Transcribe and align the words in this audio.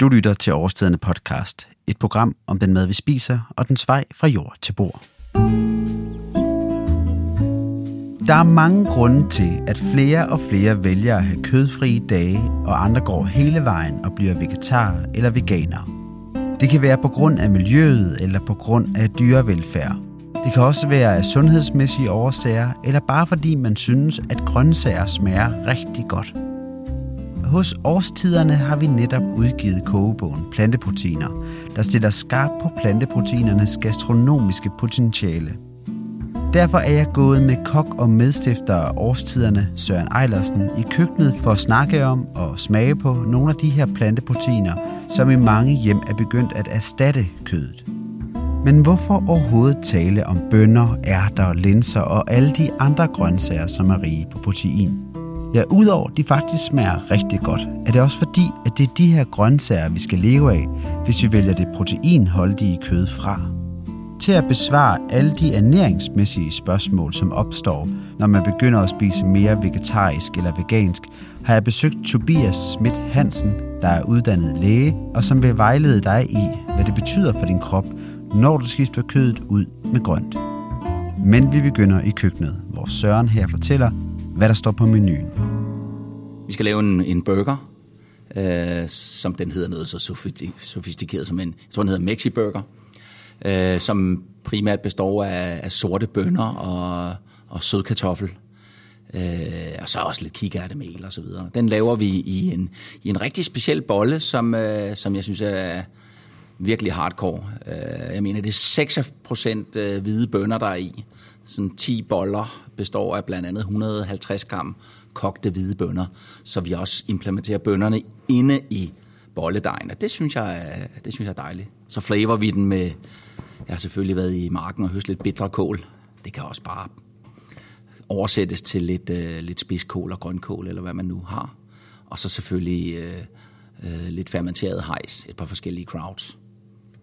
Du 0.00 0.08
lytter 0.08 0.34
til 0.34 0.52
Årstiderne 0.52 0.98
podcast, 0.98 1.68
et 1.86 1.98
program 1.98 2.36
om 2.46 2.58
den 2.58 2.74
mad, 2.74 2.86
vi 2.86 2.92
spiser 2.92 3.52
og 3.56 3.68
den 3.68 3.76
vej 3.86 4.04
fra 4.14 4.26
jord 4.26 4.54
til 4.62 4.72
bord. 4.72 5.02
Der 8.26 8.34
er 8.34 8.42
mange 8.42 8.84
grunde 8.84 9.28
til, 9.28 9.60
at 9.66 9.78
flere 9.92 10.28
og 10.28 10.40
flere 10.40 10.84
vælger 10.84 11.16
at 11.16 11.24
have 11.24 11.42
kødfrie 11.42 12.00
dage, 12.08 12.38
og 12.66 12.84
andre 12.84 13.00
går 13.00 13.24
hele 13.24 13.64
vejen 13.64 14.04
og 14.04 14.14
bliver 14.14 14.34
vegetar 14.34 15.04
eller 15.14 15.30
veganer. 15.30 15.90
Det 16.60 16.68
kan 16.68 16.82
være 16.82 16.98
på 17.02 17.08
grund 17.08 17.38
af 17.38 17.50
miljøet 17.50 18.18
eller 18.20 18.40
på 18.40 18.54
grund 18.54 18.96
af 18.96 19.10
dyrevelfærd. 19.10 19.96
Det 20.44 20.52
kan 20.52 20.62
også 20.62 20.88
være 20.88 21.16
af 21.16 21.24
sundhedsmæssige 21.24 22.10
årsager, 22.10 22.70
eller 22.84 23.00
bare 23.00 23.26
fordi 23.26 23.54
man 23.54 23.76
synes, 23.76 24.20
at 24.30 24.38
grøntsager 24.46 25.06
smager 25.06 25.66
rigtig 25.66 26.04
godt. 26.08 26.45
Hos 27.46 27.74
Årstiderne 27.84 28.54
har 28.54 28.76
vi 28.76 28.86
netop 28.86 29.22
udgivet 29.36 29.84
kogebogen 29.84 30.44
Planteproteiner, 30.52 31.44
der 31.76 31.82
stiller 31.82 32.10
skarp 32.10 32.50
på 32.62 32.70
planteproteinernes 32.80 33.78
gastronomiske 33.80 34.70
potentiale. 34.78 35.56
Derfor 36.52 36.78
er 36.78 36.92
jeg 36.92 37.06
gået 37.14 37.42
med 37.42 37.56
kok 37.64 37.94
og 37.98 38.10
medstifter 38.10 38.74
af 38.74 38.92
Årstiderne, 38.96 39.68
Søren 39.74 40.08
Ejlersen, 40.08 40.62
i 40.78 40.84
køkkenet 40.90 41.34
for 41.42 41.50
at 41.50 41.58
snakke 41.58 42.04
om 42.04 42.26
og 42.34 42.58
smage 42.58 42.96
på 42.96 43.24
nogle 43.26 43.50
af 43.50 43.56
de 43.56 43.70
her 43.70 43.86
planteproteiner, 43.94 44.74
som 45.08 45.30
i 45.30 45.36
mange 45.36 45.72
hjem 45.72 46.00
er 46.08 46.14
begyndt 46.14 46.52
at 46.52 46.68
erstatte 46.70 47.26
kødet. 47.44 47.84
Men 48.64 48.80
hvorfor 48.80 49.24
overhovedet 49.28 49.76
tale 49.84 50.26
om 50.26 50.38
bønner, 50.50 50.96
ærter, 51.04 51.54
linser 51.54 52.00
og 52.00 52.30
alle 52.30 52.50
de 52.50 52.70
andre 52.78 53.06
grøntsager, 53.06 53.66
som 53.66 53.90
er 53.90 54.02
rige 54.02 54.26
på 54.32 54.38
protein? 54.38 55.05
Ja, 55.54 55.62
udover 55.70 56.08
de 56.08 56.24
faktisk 56.24 56.64
smager 56.66 57.10
rigtig 57.10 57.40
godt, 57.40 57.60
er 57.86 57.92
det 57.92 58.02
også 58.02 58.18
fordi, 58.18 58.50
at 58.66 58.72
det 58.78 58.88
er 58.88 58.94
de 58.94 59.06
her 59.06 59.24
grøntsager, 59.24 59.88
vi 59.88 59.98
skal 59.98 60.18
leve 60.18 60.52
af, 60.52 60.66
hvis 61.04 61.22
vi 61.22 61.32
vælger 61.32 61.54
det 61.54 61.66
proteinholdige 61.74 62.78
kød 62.82 63.06
fra. 63.06 63.40
Til 64.20 64.32
at 64.32 64.44
besvare 64.48 64.98
alle 65.10 65.30
de 65.30 65.54
ernæringsmæssige 65.54 66.50
spørgsmål, 66.50 67.12
som 67.12 67.32
opstår, 67.32 67.88
når 68.18 68.26
man 68.26 68.42
begynder 68.42 68.80
at 68.80 68.90
spise 68.90 69.24
mere 69.24 69.62
vegetarisk 69.62 70.32
eller 70.36 70.52
vegansk, 70.56 71.02
har 71.44 71.54
jeg 71.54 71.64
besøgt 71.64 71.96
Tobias 72.04 72.56
Schmidt 72.56 73.00
Hansen, 73.12 73.52
der 73.80 73.88
er 73.88 74.02
uddannet 74.02 74.58
læge, 74.58 74.96
og 75.14 75.24
som 75.24 75.42
vil 75.42 75.58
vejlede 75.58 76.00
dig 76.00 76.26
i, 76.30 76.48
hvad 76.74 76.84
det 76.84 76.94
betyder 76.94 77.32
for 77.32 77.46
din 77.46 77.58
krop, 77.58 77.86
når 78.34 78.56
du 78.56 78.66
skifter 78.66 79.02
kødet 79.02 79.40
ud 79.48 79.64
med 79.92 80.00
grønt. 80.00 80.36
Men 81.24 81.52
vi 81.52 81.60
begynder 81.60 82.00
i 82.00 82.10
køkkenet, 82.10 82.56
hvor 82.70 82.84
Søren 82.86 83.28
her 83.28 83.46
fortæller, 83.46 83.90
hvad 84.36 84.48
der 84.48 84.54
står 84.54 84.70
på 84.70 84.86
menuen. 84.86 85.26
Vi 86.46 86.52
skal 86.52 86.64
lave 86.64 86.80
en, 86.80 87.04
en 87.04 87.22
burger, 87.22 87.70
øh, 88.36 88.88
som 88.88 89.34
den 89.34 89.50
hedder 89.50 89.68
noget 89.68 89.88
så 89.88 89.98
sofistikeret 90.58 91.26
som 91.26 91.40
en, 91.40 91.48
jeg 91.48 91.70
tror 91.70 91.82
den 91.82 91.88
hedder 91.88 92.04
Mexi 92.04 92.30
Burger, 92.30 92.62
øh, 93.44 93.80
som 93.80 94.24
primært 94.44 94.80
består 94.80 95.24
af, 95.24 95.60
af 95.62 95.72
sorte 95.72 96.06
bønner 96.06 96.44
og, 96.44 97.14
og 97.48 97.62
sød 97.62 97.82
kartoffel. 97.82 98.30
Øh, 99.14 99.22
og 99.82 99.88
så 99.88 99.98
også 99.98 100.22
lidt 100.22 100.34
kikærtemel 100.34 101.04
og 101.04 101.12
så 101.12 101.20
videre. 101.20 101.50
Den 101.54 101.68
laver 101.68 101.96
vi 101.96 102.06
i 102.06 102.52
en, 102.52 102.70
i 103.02 103.08
en 103.08 103.20
rigtig 103.20 103.44
speciel 103.44 103.82
bolle, 103.82 104.20
som, 104.20 104.54
øh, 104.54 104.96
som 104.96 105.16
jeg 105.16 105.24
synes 105.24 105.40
er 105.40 105.82
virkelig 106.58 106.92
hardcore. 106.92 107.44
Øh, 107.66 108.14
jeg 108.14 108.22
mener, 108.22 108.40
det 108.40 108.50
er 108.50 109.72
6% 109.74 109.78
øh, 109.78 110.02
hvide 110.02 110.26
bønner, 110.26 110.58
der 110.58 110.66
er 110.66 110.74
i. 110.76 111.04
Sådan 111.46 111.76
10 111.76 112.02
boller 112.02 112.64
består 112.76 113.16
af 113.16 113.24
blandt 113.24 113.48
andet 113.48 113.60
150 113.60 114.44
gram 114.44 114.76
kogte 115.14 115.50
hvide 115.50 115.74
bønner, 115.74 116.06
så 116.44 116.60
vi 116.60 116.72
også 116.72 117.04
implementerer 117.08 117.58
bønnerne 117.58 118.02
inde 118.28 118.60
i 118.70 118.92
bolledejen, 119.34 119.90
og 119.90 120.00
det 120.00 120.10
synes 120.10 120.36
jeg 120.36 120.56
er, 120.58 121.00
det 121.04 121.12
synes 121.12 121.26
jeg 121.26 121.30
er 121.30 121.42
dejligt. 121.42 121.68
Så 121.88 122.00
flavor 122.00 122.36
vi 122.36 122.50
den 122.50 122.66
med, 122.66 122.84
jeg 123.66 123.74
har 123.74 123.78
selvfølgelig 123.78 124.16
været 124.16 124.34
i 124.34 124.48
marken 124.48 124.84
og 124.84 124.90
høstet 124.90 125.08
lidt 125.08 125.22
bitre 125.22 125.48
kål. 125.48 125.84
Det 126.24 126.32
kan 126.32 126.42
også 126.42 126.62
bare 126.62 126.88
oversættes 128.08 128.62
til 128.62 128.82
lidt, 128.82 129.10
uh, 129.10 129.38
lidt 129.40 129.60
spidskål 129.60 130.12
og 130.12 130.20
grønkål, 130.20 130.68
eller 130.68 130.82
hvad 130.82 130.94
man 130.94 131.04
nu 131.04 131.20
har. 131.20 131.54
Og 132.06 132.18
så 132.18 132.28
selvfølgelig 132.28 132.98
uh, 132.98 133.88
uh, 133.88 134.08
lidt 134.08 134.28
fermenteret 134.28 134.84
hejs, 134.84 135.26
et 135.28 135.36
par 135.36 135.46
forskellige 135.46 135.84
crowds. 135.84 136.38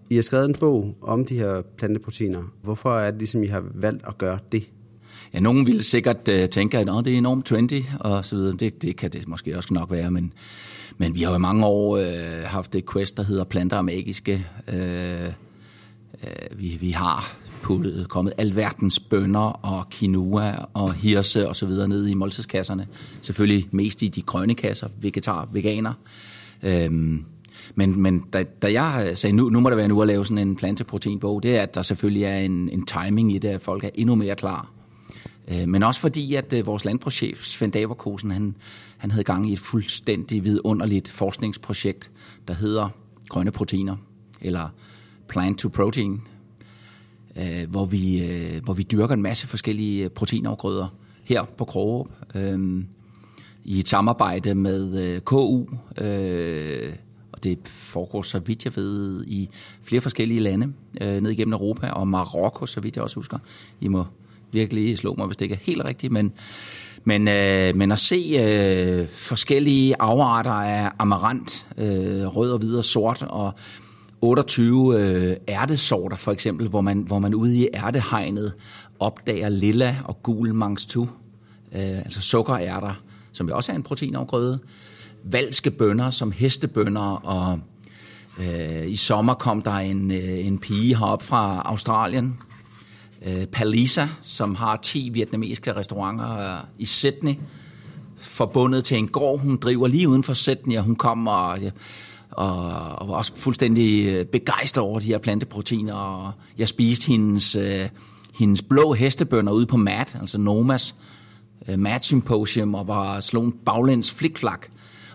I 0.09 0.15
har 0.15 0.21
skrevet 0.21 0.49
en 0.49 0.55
bog 0.59 0.95
om 1.01 1.25
de 1.25 1.37
her 1.37 1.61
planteproteiner. 1.61 2.43
Hvorfor 2.61 2.97
er 2.97 3.11
det 3.11 3.19
ligesom, 3.19 3.43
I 3.43 3.47
har 3.47 3.63
valgt 3.73 4.03
at 4.07 4.17
gøre 4.17 4.39
det? 4.51 4.69
Ja, 5.33 5.39
nogen 5.39 5.67
ville 5.67 5.83
sikkert 5.83 6.29
uh, 6.29 6.45
tænke, 6.51 6.77
at 6.77 6.87
det 6.87 7.13
er 7.13 7.17
enormt 7.17 7.45
trendy, 7.45 7.81
og 7.99 8.25
så 8.25 8.35
videre. 8.35 8.57
Det, 8.57 8.81
det 8.81 8.95
kan 8.95 9.11
det 9.11 9.27
måske 9.27 9.57
også 9.57 9.73
nok 9.73 9.91
være, 9.91 10.11
men, 10.11 10.33
men 10.97 11.15
vi 11.15 11.21
har 11.21 11.29
jo 11.29 11.35
i 11.35 11.39
mange 11.39 11.65
år 11.65 11.97
uh, 11.97 12.03
haft 12.43 12.75
et 12.75 12.91
quest, 12.93 13.17
der 13.17 13.23
hedder 13.23 13.43
Planter 13.43 13.77
og 13.77 13.85
Magiske. 13.85 14.45
Uh, 14.67 14.73
uh, 16.13 16.59
vi, 16.59 16.77
vi 16.79 16.91
har 16.91 17.35
puttet, 17.61 18.09
kommet 18.09 18.33
alverdens 18.37 18.99
bønder 18.99 19.65
og 19.65 19.89
quinoa 19.91 20.55
og 20.73 20.93
hirse 20.93 21.49
og 21.49 21.55
så 21.55 21.65
videre 21.65 21.87
ned 21.87 22.07
i 22.07 22.13
måltidskasserne. 22.13 22.87
Selvfølgelig 23.21 23.67
mest 23.71 24.01
i 24.01 24.07
de 24.07 24.21
grønne 24.21 24.55
kasser, 24.55 24.87
vegetar, 25.01 25.49
veganer. 25.51 25.93
Uh, 26.63 27.17
men, 27.75 28.01
men 28.01 28.19
da, 28.33 28.43
da 28.43 28.71
jeg 28.71 29.17
sagde, 29.17 29.35
nu, 29.35 29.49
nu 29.49 29.59
må 29.59 29.69
det 29.69 29.77
være 29.77 29.87
nu 29.87 30.01
at 30.01 30.07
lave 30.07 30.25
sådan 30.25 30.47
en 30.47 30.55
planteproteinbog, 30.55 31.43
det 31.43 31.57
er, 31.57 31.61
at 31.61 31.75
der 31.75 31.81
selvfølgelig 31.81 32.23
er 32.23 32.37
en, 32.37 32.69
en 32.69 32.85
timing 32.85 33.33
i 33.33 33.37
det, 33.37 33.49
at 33.49 33.61
folk 33.61 33.83
er 33.83 33.89
endnu 33.95 34.15
mere 34.15 34.35
klar. 34.35 34.71
Øh, 35.47 35.67
men 35.67 35.83
også 35.83 36.01
fordi, 36.01 36.35
at 36.35 36.53
øh, 36.53 36.65
vores 36.65 36.85
landbrugschef, 36.85 37.43
Svend 37.43 37.71
Daverkosen, 37.71 38.31
han, 38.31 38.57
han 38.97 39.11
havde 39.11 39.23
gang 39.23 39.49
i 39.49 39.53
et 39.53 39.59
fuldstændig 39.59 40.43
vidunderligt 40.43 41.09
forskningsprojekt, 41.09 42.11
der 42.47 42.53
hedder 42.53 42.89
Grønne 43.29 43.51
Proteiner, 43.51 43.95
eller 44.41 44.69
Plant 45.27 45.59
to 45.59 45.69
Protein, 45.69 46.21
øh, 47.37 47.69
hvor 47.69 47.85
vi, 47.85 48.23
øh, 48.25 48.63
hvor 48.63 48.73
vi 48.73 48.83
dyrker 48.83 49.13
en 49.13 49.21
masse 49.21 49.47
forskellige 49.47 50.03
øh, 50.03 50.09
proteinafgrøder 50.09 50.87
her 51.23 51.43
på 51.43 51.65
Krogerup, 51.65 52.07
øh, 52.35 52.83
i 53.63 53.79
et 53.79 53.87
samarbejde 53.87 54.55
med 54.55 55.21
KU, 55.21 55.65
og 55.65 55.67
det 57.43 57.59
foregår, 57.65 58.21
så 58.21 58.39
vidt 58.39 58.65
jeg 58.65 58.75
ved, 58.75 59.23
i 59.27 59.49
flere 59.83 60.01
forskellige 60.01 60.39
lande 60.39 60.73
øh, 61.01 61.21
ned 61.21 61.31
igennem 61.31 61.53
Europa, 61.53 61.89
og 61.89 62.07
Marokko, 62.07 62.65
så 62.65 62.81
vidt 62.81 62.95
jeg 62.95 63.03
også 63.03 63.15
husker. 63.15 63.37
I 63.81 63.87
må 63.87 64.05
virkelig 64.51 64.97
slå 64.97 65.15
mig, 65.17 65.25
hvis 65.25 65.37
det 65.37 65.45
ikke 65.45 65.55
er 65.55 65.59
helt 65.61 65.85
rigtigt, 65.85 66.13
men, 66.13 66.31
men, 67.03 67.27
øh, 67.27 67.75
men 67.75 67.91
at 67.91 67.99
se 67.99 68.35
øh, 68.39 69.07
forskellige 69.07 69.95
afarter 69.99 70.51
af 70.51 70.91
amarant, 70.99 71.67
øh, 71.77 72.25
rød 72.25 72.51
og 72.51 72.59
hvid 72.59 72.75
og 72.75 72.85
sort, 72.85 73.21
og 73.21 73.53
28 74.21 74.99
øh, 74.99 75.37
ærtesorter 75.47 76.17
for 76.17 76.31
eksempel, 76.31 76.67
hvor 76.67 76.81
man, 76.81 76.99
hvor 76.99 77.19
man 77.19 77.33
ude 77.33 77.57
i 77.57 77.67
ærtehegnet 77.73 78.53
opdager 78.99 79.49
lilla 79.49 79.97
og 80.05 80.23
gul 80.23 80.53
mangstu, 80.53 81.03
øh, 81.71 81.97
altså 81.97 82.21
sukkerærter, 82.21 82.93
som 83.31 83.49
jo 83.49 83.55
også 83.55 83.71
er 83.71 83.75
en 83.75 83.83
proteinafgrøde, 83.83 84.59
valske 85.23 85.71
bønder 85.71 86.09
som 86.09 86.31
hestebønder, 86.31 87.25
og 87.25 87.59
øh, 88.39 88.91
i 88.91 88.95
sommer 88.95 89.33
kom 89.33 89.61
der 89.61 89.75
en, 89.75 90.11
øh, 90.11 90.45
en 90.45 90.57
pige 90.57 90.97
herop 90.97 91.23
fra 91.23 91.61
Australien, 91.65 92.37
øh, 93.25 93.45
Palisa, 93.45 94.07
som 94.21 94.55
har 94.55 94.77
10 94.77 95.09
vietnamesiske 95.13 95.75
restauranter 95.75 96.57
øh, 96.57 96.63
i 96.77 96.85
Sydney, 96.85 97.35
forbundet 98.17 98.83
til 98.83 98.97
en 98.97 99.07
gård, 99.07 99.39
hun 99.39 99.57
driver 99.57 99.87
lige 99.87 100.09
uden 100.09 100.23
for 100.23 100.33
Sydney, 100.33 100.77
og 100.77 100.83
hun 100.83 100.95
kommer 100.95 101.31
og, 101.31 101.63
øh, 101.63 101.71
og, 102.31 102.55
og 102.95 103.07
var 103.07 103.13
også 103.13 103.35
fuldstændig 103.35 104.05
øh, 104.05 104.25
begejstret 104.25 104.83
over 104.83 104.99
de 104.99 105.05
her 105.05 105.17
planteproteiner, 105.17 105.93
og 105.93 106.31
jeg 106.57 106.67
spiste 106.67 107.07
hendes, 107.07 107.55
øh, 107.55 107.89
hendes 108.33 108.61
blå 108.61 108.93
hestebønder 108.93 109.53
ude 109.53 109.65
på 109.65 109.77
MAT, 109.77 110.17
altså 110.21 110.37
Nomas 110.37 110.95
øh, 111.67 111.79
MAT 111.79 112.05
Symposium, 112.05 112.75
og 112.75 112.87
var 112.87 113.19
slået 113.19 113.53
baglæns 113.65 114.11
flikflak, 114.11 114.67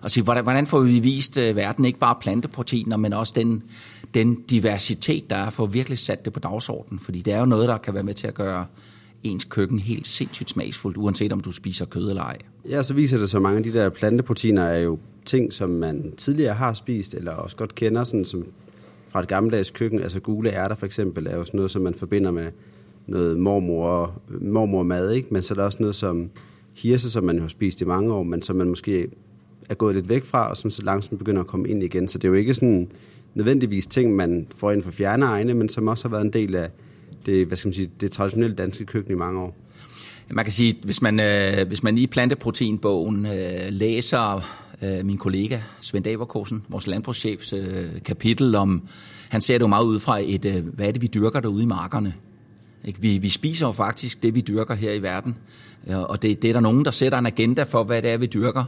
og 0.03 0.11
sige, 0.11 0.25
hvordan, 0.25 0.43
hvordan 0.43 0.67
får 0.67 0.81
vi 0.81 0.99
vist 0.99 1.39
øh, 1.39 1.57
verden 1.57 1.85
ikke 1.85 1.99
bare 1.99 2.15
planteproteiner, 2.21 2.97
men 2.97 3.13
også 3.13 3.33
den, 3.37 3.63
den 4.15 4.35
diversitet, 4.35 5.31
der 5.31 5.37
er, 5.37 5.51
for 5.51 5.65
at 5.65 5.75
virkelig 5.75 5.99
sat 5.99 6.25
det 6.25 6.33
på 6.33 6.41
dagsordenen. 6.41 7.01
Fordi 7.01 7.23
det 7.23 7.33
er 7.33 7.39
jo 7.39 7.47
noget, 7.47 7.69
der 7.69 7.79
kan 7.79 7.95
være 7.95 8.03
med 8.03 8.15
til 8.15 8.27
at 8.27 8.35
gøre 8.35 8.67
ens 9.25 9.45
køkken 9.45 9.79
helt 9.79 10.07
sindssygt 10.07 10.51
smagsfuldt, 10.51 10.97
uanset 10.97 11.33
om 11.33 11.41
du 11.41 11.53
spiser 11.53 11.85
kød 11.85 12.09
eller 12.09 12.23
ej. 12.23 12.39
Ja, 12.69 12.83
så 12.83 12.95
viser 12.95 13.19
det 13.19 13.31
så 13.31 13.39
mange 13.39 13.59
af 13.59 13.65
de 13.65 13.73
der 13.73 13.89
planteproteiner 13.89 14.63
er 14.63 14.79
jo 14.79 14.99
ting, 15.25 15.53
som 15.53 15.71
man 15.71 16.13
tidligere 16.17 16.55
har 16.55 16.75
spist, 16.75 17.15
eller 17.15 17.33
også 17.33 17.57
godt 17.57 17.75
kender, 17.75 18.05
sådan 18.05 18.25
som 18.25 18.45
fra 19.09 19.21
et 19.21 19.29
gammeldags 19.29 19.71
køkken. 19.71 20.01
Altså 20.01 20.21
gule 20.21 20.51
ærter 20.51 20.77
for 20.77 20.87
eksempel 20.87 21.27
er 21.27 21.37
jo 21.37 21.45
sådan 21.45 21.59
noget, 21.59 21.71
som 21.71 21.83
man 21.83 21.95
forbinder 21.95 22.31
med 22.31 22.51
noget 23.07 23.39
mormor, 23.39 24.13
øh, 24.31 24.43
mormor 24.43 24.83
mad, 24.83 25.13
ikke? 25.13 25.29
Men 25.31 25.43
så 25.43 25.55
er 25.55 25.57
der 25.57 25.65
også 25.65 25.79
noget 25.81 25.95
som 25.95 26.31
hirse, 26.75 27.11
som 27.11 27.25
man 27.25 27.41
har 27.41 27.49
spist 27.49 27.81
i 27.81 27.85
mange 27.85 28.13
år, 28.13 28.23
men 28.23 28.43
som 28.43 28.57
man 28.57 28.69
måske 28.69 29.09
er 29.69 29.75
gået 29.75 29.95
lidt 29.95 30.09
væk 30.09 30.25
fra, 30.25 30.51
og 30.51 30.57
som 30.57 30.71
så 30.71 30.83
langsomt 30.83 31.19
begynder 31.19 31.41
at 31.41 31.47
komme 31.47 31.69
ind 31.69 31.83
igen. 31.83 32.09
Så 32.09 32.19
det 32.19 32.25
er 32.25 32.29
jo 32.29 32.35
ikke 32.35 32.55
sådan 32.55 32.91
nødvendigvis 33.35 33.87
ting, 33.87 34.17
man 34.17 34.47
får 34.57 34.71
ind 34.71 34.83
for 34.83 34.91
fjerne 34.91 35.27
egne, 35.27 35.55
men 35.55 35.69
som 35.69 35.89
også 35.89 36.05
har 36.05 36.11
været 36.11 36.25
en 36.25 36.33
del 36.33 36.55
af 36.55 36.71
det, 37.27 37.47
hvad 37.47 37.57
skal 37.57 37.69
man 37.69 37.75
sige, 37.75 37.91
det 38.01 38.13
traditionelle 38.13 38.57
danske 38.57 38.85
køkken 38.85 39.13
i 39.13 39.17
mange 39.17 39.41
år. 39.41 39.57
Man 40.31 40.45
kan 40.45 40.53
sige, 40.53 40.79
hvis 40.85 41.03
man, 41.03 41.21
øh, 41.21 41.69
hvis 41.69 41.83
man 41.83 41.99
i 41.99 42.07
planteproteinbogen 42.07 43.27
øh, 43.27 43.69
læser 43.71 44.49
øh, 44.83 45.07
min 45.07 45.19
kollega 45.19 45.59
Svend 45.81 46.05
Daverkosen, 46.05 46.63
vores 46.69 46.87
landbrugschefs 46.87 47.53
øh, 47.53 48.03
kapitel 48.05 48.55
om, 48.55 48.83
han 49.29 49.41
ser 49.41 49.55
det 49.55 49.63
jo 49.63 49.67
meget 49.67 49.85
ud 49.85 50.01
fra 50.01 50.19
et, 50.23 50.45
øh, 50.45 50.67
hvad 50.67 50.89
er 50.89 50.93
det, 50.93 51.03
vi 51.03 51.07
dyrker 51.07 51.41
derude 51.41 51.63
i 51.63 51.67
markerne. 51.67 52.15
Ikke? 52.85 53.01
Vi, 53.01 53.19
vi 53.19 53.29
spiser 53.29 53.67
jo 53.67 53.73
faktisk 53.73 54.23
det, 54.23 54.35
vi 54.35 54.41
dyrker 54.41 54.75
her 54.75 54.93
i 54.93 55.03
verden. 55.03 55.37
Og 55.87 56.23
det, 56.23 56.43
det 56.43 56.49
er 56.49 56.53
der 56.53 56.61
nogen, 56.61 56.85
der 56.85 56.91
sætter 56.91 57.19
en 57.19 57.27
agenda 57.27 57.63
for, 57.63 57.85
hvad 57.85 58.03
det 58.03 58.11
er, 58.11 58.17
vi 58.17 58.27
dyrker. 58.27 58.65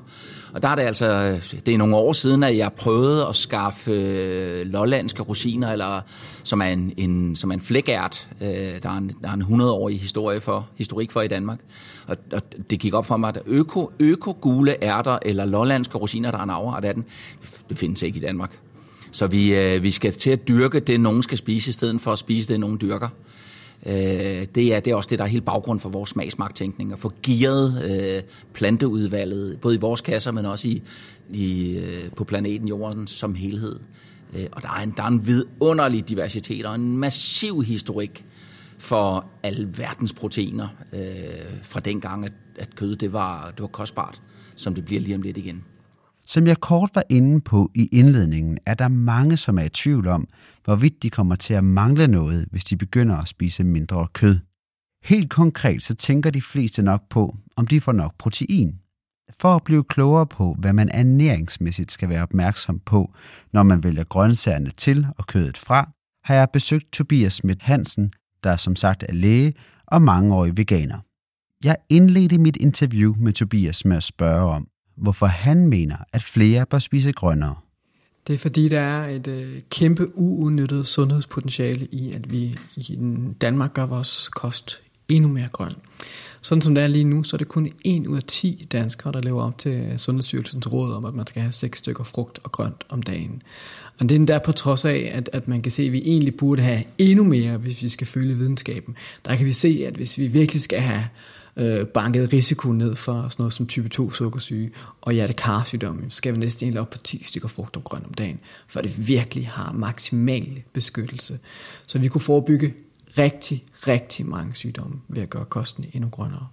Og 0.53 0.63
der 0.63 0.69
er 0.69 0.75
det 0.75 0.83
altså, 0.83 1.13
øh, 1.13 1.61
det 1.67 1.75
er 1.75 1.79
nogle 1.79 1.97
år 1.97 2.13
siden, 2.13 2.43
at 2.43 2.57
jeg 2.57 2.73
prøvede 2.73 3.27
at 3.27 3.37
skaffe 3.37 3.91
øh, 3.91 4.67
lollandske 4.67 5.23
rosiner, 5.23 5.73
eller, 5.73 6.01
som 6.43 6.63
er 6.63 6.67
en, 6.67 6.93
en, 6.97 7.37
som 7.37 7.51
er 7.51 7.55
en 7.55 7.61
flækært. 7.61 8.29
Øh, 8.41 8.49
der, 8.49 8.89
er 8.89 8.97
en, 8.97 9.13
der 9.23 9.29
er 9.29 9.33
en 9.33 9.43
100-årig 9.43 10.01
historie 10.01 10.41
for, 10.41 10.69
historik 10.77 11.11
for 11.11 11.23
i 11.23 11.29
Danmark. 11.29 11.59
Og, 12.07 12.17
og 12.33 12.43
det 12.71 12.81
gik 12.81 12.95
op 12.95 13.07
for 13.07 13.17
mig, 13.17 13.29
at 13.29 13.43
øko, 13.47 13.93
øko-gule 13.99 14.85
ærter, 14.85 15.19
eller 15.23 15.45
lollandske 15.45 15.99
rosiner, 15.99 16.31
der 16.31 16.39
er 16.39 16.43
en 16.43 16.51
afart 16.51 16.85
af 16.85 16.95
den, 16.95 17.05
det 17.69 17.79
findes 17.79 18.03
ikke 18.03 18.17
i 18.17 18.21
Danmark. 18.21 18.59
Så 19.13 19.27
vi, 19.27 19.55
øh, 19.55 19.83
vi 19.83 19.91
skal 19.91 20.13
til 20.13 20.31
at 20.31 20.49
dyrke 20.49 20.81
det, 20.81 21.01
nogen 21.01 21.23
skal 21.23 21.39
spise, 21.39 21.69
i 21.69 21.73
stedet 21.73 22.01
for 22.01 22.13
at 22.13 22.19
spise 22.19 22.53
det, 22.53 22.61
nogen 22.61 22.79
dyrker. 22.81 23.09
Øh, 23.87 24.47
det, 24.55 24.75
er, 24.75 24.81
det 24.81 24.91
er 24.91 24.95
også 24.95 25.11
det, 25.11 25.19
der 25.19 25.25
er 25.25 25.29
helt 25.29 25.45
baggrund 25.45 25.81
for 25.81 25.89
vores 25.89 26.11
smagsmagtænkning, 26.11 26.93
at 26.93 26.99
få 26.99 27.13
gearet 27.23 27.91
øh, 27.91 28.23
planteudvalget, 28.53 29.61
både 29.61 29.75
i 29.75 29.79
vores 29.79 30.01
kasser, 30.01 30.33
men 30.33 30.47
også 30.47 30.69
i, 30.69 30.83
i, 31.31 31.79
øh, 31.79 32.11
på 32.17 32.25
planeten 32.25 32.69
Jorden 32.69 33.07
som 33.07 33.35
helhed. 33.35 33.81
Øh, 34.37 34.47
og 34.53 34.63
der 34.63 34.69
er, 34.69 34.83
en, 34.83 34.95
der 34.97 35.03
er 35.03 35.07
en 35.09 35.27
vidunderlig 35.27 36.09
diversitet 36.09 36.67
og 36.67 36.75
en 36.75 36.99
massiv 36.99 37.63
historik 37.63 38.25
for 38.79 39.27
alverdens 39.43 40.13
proteiner 40.13 40.69
øh, 40.93 41.01
fra 41.63 41.81
dengang, 41.81 42.25
at, 42.25 42.33
at 42.59 42.75
kød 42.75 42.97
det 42.97 43.13
var, 43.13 43.51
det 43.51 43.61
var 43.61 43.69
kostbart, 43.69 44.23
som 44.57 44.75
det 44.75 44.85
bliver 44.85 45.01
lige 45.01 45.15
om 45.15 45.23
lidt 45.23 45.37
igen. 45.37 45.65
Som 46.31 46.47
jeg 46.47 46.61
kort 46.61 46.91
var 46.95 47.05
inde 47.09 47.41
på 47.41 47.71
i 47.75 47.87
indledningen, 47.93 48.59
er 48.67 48.75
der 48.75 48.89
mange, 48.89 49.37
som 49.37 49.59
er 49.59 49.63
i 49.63 49.69
tvivl 49.69 50.07
om, 50.07 50.29
hvorvidt 50.65 51.03
de 51.03 51.11
kommer 51.11 51.35
til 51.35 51.55
at 51.55 51.65
mangle 51.65 52.09
noget, 52.09 52.47
hvis 52.51 52.65
de 52.65 52.77
begynder 52.77 53.17
at 53.17 53.29
spise 53.29 53.65
mindre 53.65 54.07
kød. 54.13 54.39
Helt 55.05 55.31
konkret 55.31 55.83
så 55.83 55.95
tænker 55.95 56.31
de 56.31 56.43
fleste 56.43 56.83
nok 56.83 57.03
på, 57.11 57.37
om 57.57 57.67
de 57.67 57.81
får 57.81 57.93
nok 57.93 58.15
protein. 58.19 58.79
For 59.41 59.57
at 59.57 59.65
blive 59.65 59.85
klogere 59.85 60.27
på, 60.27 60.57
hvad 60.59 60.73
man 60.73 60.89
ernæringsmæssigt 60.89 61.93
skal 61.93 62.09
være 62.09 62.23
opmærksom 62.23 62.79
på, 62.79 63.13
når 63.53 63.63
man 63.63 63.85
vælger 63.85 64.05
grøntsagerne 64.05 64.71
til 64.71 65.07
og 65.19 65.27
kødet 65.27 65.59
fra, 65.59 65.91
har 66.25 66.35
jeg 66.35 66.49
besøgt 66.53 66.93
Tobias 66.93 67.33
Schmidt 67.33 67.63
Hansen, 67.63 68.13
der 68.45 68.57
som 68.57 68.77
sagt 68.77 69.05
er 69.09 69.13
læge 69.13 69.55
og 69.87 70.03
mangeårig 70.03 70.57
veganer. 70.57 70.99
Jeg 71.65 71.77
indledte 71.89 72.39
mit 72.39 72.57
interview 72.57 73.15
med 73.19 73.33
Tobias 73.33 73.85
med 73.85 73.97
at 73.97 74.03
spørge 74.03 74.51
om, 74.51 74.70
hvorfor 75.01 75.27
han 75.27 75.67
mener, 75.67 75.97
at 76.13 76.23
flere 76.23 76.67
bør 76.67 76.79
spise 76.79 77.13
grønnere. 77.13 77.55
Det 78.27 78.35
er 78.35 78.39
fordi, 78.39 78.69
der 78.69 78.81
er 78.81 79.09
et 79.09 79.27
øh, 79.27 79.61
kæmpe 79.71 80.19
uudnyttet 80.19 80.87
sundhedspotentiale 80.87 81.87
i, 81.93 82.13
at 82.13 82.31
vi 82.33 82.57
i 82.77 82.99
Danmark 83.41 83.75
gør 83.75 83.87
vores 83.87 84.29
kost 84.29 84.83
endnu 85.09 85.29
mere 85.29 85.49
grøn. 85.53 85.73
Sådan 86.41 86.63
som 86.63 86.75
det 86.75 86.85
er 86.85 86.87
lige 86.87 87.05
nu, 87.05 87.23
så 87.23 87.37
er 87.37 87.39
det 87.39 87.49
kun 87.49 87.73
1 87.85 88.07
ud 88.07 88.17
af 88.17 88.23
10 88.23 88.69
danskere, 88.73 89.13
der 89.13 89.21
lever 89.21 89.43
op 89.43 89.59
til 89.59 89.95
Sundhedsstyrelsens 89.97 90.73
råd 90.73 90.93
om, 90.93 91.05
at 91.05 91.15
man 91.15 91.27
skal 91.27 91.43
have 91.43 91.53
6 91.53 91.79
stykker 91.79 92.05
frugt 92.05 92.41
og 92.45 92.53
grønt 92.53 92.85
om 92.89 93.03
dagen. 93.03 93.43
Og 93.99 94.09
det 94.09 94.21
er 94.21 94.27
der 94.27 94.39
på 94.39 94.53
trods 94.53 94.85
af, 94.85 95.11
at, 95.15 95.31
at 95.33 95.49
man 95.49 95.63
kan 95.63 95.73
se, 95.73 95.83
at 95.83 95.93
vi 95.93 95.99
egentlig 95.99 96.37
burde 96.37 96.63
have 96.63 96.83
endnu 96.99 97.25
mere, 97.25 97.57
hvis 97.57 97.83
vi 97.83 97.89
skal 97.89 98.07
følge 98.07 98.35
videnskaben. 98.35 98.97
Der 99.25 99.37
kan 99.37 99.47
vi 99.47 99.53
se, 99.53 99.85
at 99.87 99.95
hvis 99.95 100.19
vi 100.19 100.27
virkelig 100.27 100.63
skal 100.63 100.81
have 100.81 101.05
øh, 101.57 101.87
banket 101.87 102.33
risiko 102.33 102.73
ned 102.73 102.95
for 102.95 103.13
sådan 103.13 103.43
noget 103.43 103.53
som 103.53 103.67
type 103.67 103.89
2 103.89 104.11
sukkersyge 104.11 104.71
og 105.01 105.13
hjertekarsygdomme, 105.13 106.03
så 106.09 106.17
skal 106.17 106.35
vi 106.35 106.39
næsten 106.39 106.65
helt 106.67 106.79
op 106.79 106.91
på 106.91 106.99
10 106.99 107.25
stykker 107.25 107.49
frugt 107.49 107.77
og 107.77 107.85
grønt 107.85 108.07
om 108.07 108.15
dagen, 108.15 108.39
for 108.69 108.81
det 108.81 109.09
virkelig 109.09 109.49
har 109.49 109.73
maksimal 109.73 110.63
beskyttelse. 110.73 111.39
Så 111.87 111.99
vi 111.99 112.09
kunne 112.09 112.21
forebygge 112.21 112.75
rigtig, 113.19 113.65
rigtig 113.87 114.27
mange 114.27 114.55
sygdomme 114.55 115.01
ved 115.09 115.23
at 115.23 115.31
gøre 115.31 115.45
kosten 115.45 115.85
endnu 115.93 116.09
grønnere. 116.11 116.47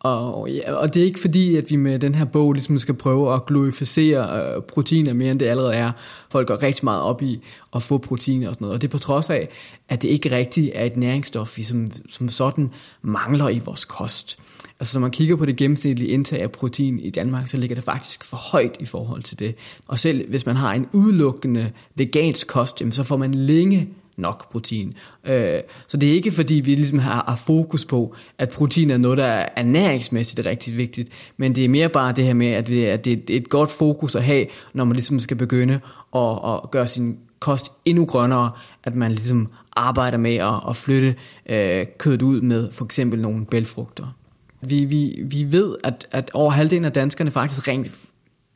Og, 0.00 0.50
ja, 0.50 0.72
og 0.72 0.94
det 0.94 1.02
er 1.02 1.04
ikke 1.04 1.20
fordi, 1.20 1.56
at 1.56 1.70
vi 1.70 1.76
med 1.76 1.98
den 1.98 2.14
her 2.14 2.24
bog 2.24 2.52
ligesom 2.52 2.78
skal 2.78 2.94
prøve 2.94 3.34
at 3.34 3.46
glorificere 3.46 4.54
øh, 4.56 4.62
proteiner 4.62 5.12
mere 5.12 5.30
end 5.30 5.40
det 5.40 5.46
allerede 5.46 5.74
er. 5.74 5.92
Folk 6.30 6.48
går 6.48 6.62
rigtig 6.62 6.84
meget 6.84 7.02
op 7.02 7.22
i 7.22 7.40
at 7.74 7.82
få 7.82 7.98
proteiner 7.98 8.48
og 8.48 8.54
sådan 8.54 8.64
noget. 8.64 8.74
Og 8.74 8.82
det 8.82 8.88
er 8.88 8.92
på 8.92 8.98
trods 8.98 9.30
af, 9.30 9.48
at 9.88 10.02
det 10.02 10.08
ikke 10.08 10.30
rigtigt 10.30 10.70
er 10.74 10.84
et 10.84 10.96
næringsstof, 10.96 11.56
vi 11.56 11.62
som, 11.62 11.86
som 12.08 12.28
sådan 12.28 12.70
mangler 13.02 13.48
i 13.48 13.58
vores 13.58 13.84
kost. 13.84 14.38
Altså 14.80 14.98
når 14.98 15.00
man 15.00 15.10
kigger 15.10 15.36
på 15.36 15.46
det 15.46 15.56
gennemsnitlige 15.56 16.10
indtag 16.10 16.42
af 16.42 16.52
protein 16.52 16.98
i 16.98 17.10
Danmark, 17.10 17.48
så 17.48 17.56
ligger 17.56 17.74
det 17.74 17.84
faktisk 17.84 18.24
for 18.24 18.36
højt 18.36 18.76
i 18.80 18.84
forhold 18.84 19.22
til 19.22 19.38
det. 19.38 19.54
Og 19.86 19.98
selv 19.98 20.30
hvis 20.30 20.46
man 20.46 20.56
har 20.56 20.72
en 20.72 20.86
udelukkende 20.92 21.70
vegansk 21.94 22.46
kost, 22.46 22.82
så 22.90 23.02
får 23.02 23.16
man 23.16 23.34
længe 23.34 23.88
nok 24.18 24.52
protein. 24.52 24.94
Øh, 25.24 25.60
så 25.86 25.96
det 25.96 26.08
er 26.08 26.12
ikke 26.12 26.30
fordi, 26.30 26.54
vi 26.54 26.74
ligesom 26.74 26.98
har, 26.98 27.24
har 27.28 27.36
fokus 27.36 27.84
på, 27.84 28.14
at 28.38 28.48
protein 28.48 28.90
er 28.90 28.96
noget, 28.96 29.18
der 29.18 29.24
er 29.24 29.48
ernæringsmæssigt 29.56 30.46
rigtig 30.46 30.76
vigtigt, 30.76 31.08
men 31.36 31.54
det 31.54 31.64
er 31.64 31.68
mere 31.68 31.88
bare 31.88 32.12
det 32.12 32.24
her 32.24 32.34
med, 32.34 32.46
at 32.46 32.66
det, 32.66 32.86
at 32.86 33.04
det 33.04 33.30
er 33.30 33.36
et 33.36 33.48
godt 33.48 33.70
fokus 33.70 34.16
at 34.16 34.24
have, 34.24 34.46
når 34.72 34.84
man 34.84 34.96
ligesom 34.96 35.18
skal 35.18 35.36
begynde 35.36 35.80
at, 36.14 36.38
at 36.44 36.70
gøre 36.70 36.86
sin 36.86 37.18
kost 37.40 37.72
endnu 37.84 38.04
grønnere, 38.04 38.50
at 38.84 38.94
man 38.94 39.12
ligesom 39.12 39.48
arbejder 39.76 40.18
med 40.18 40.34
at, 40.34 40.54
at 40.68 40.76
flytte 40.76 41.14
øh, 41.48 41.86
kødet 41.98 42.22
ud 42.22 42.40
med 42.40 42.72
for 42.72 42.84
eksempel 42.84 43.20
nogle 43.20 43.46
bælfrugter. 43.46 44.14
Vi, 44.60 44.84
vi, 44.84 45.22
vi 45.24 45.52
ved, 45.52 45.76
at, 45.84 46.06
at 46.10 46.30
over 46.34 46.50
halvdelen 46.50 46.84
af 46.84 46.92
danskerne 46.92 47.30
faktisk 47.30 47.68
rent 47.68 47.98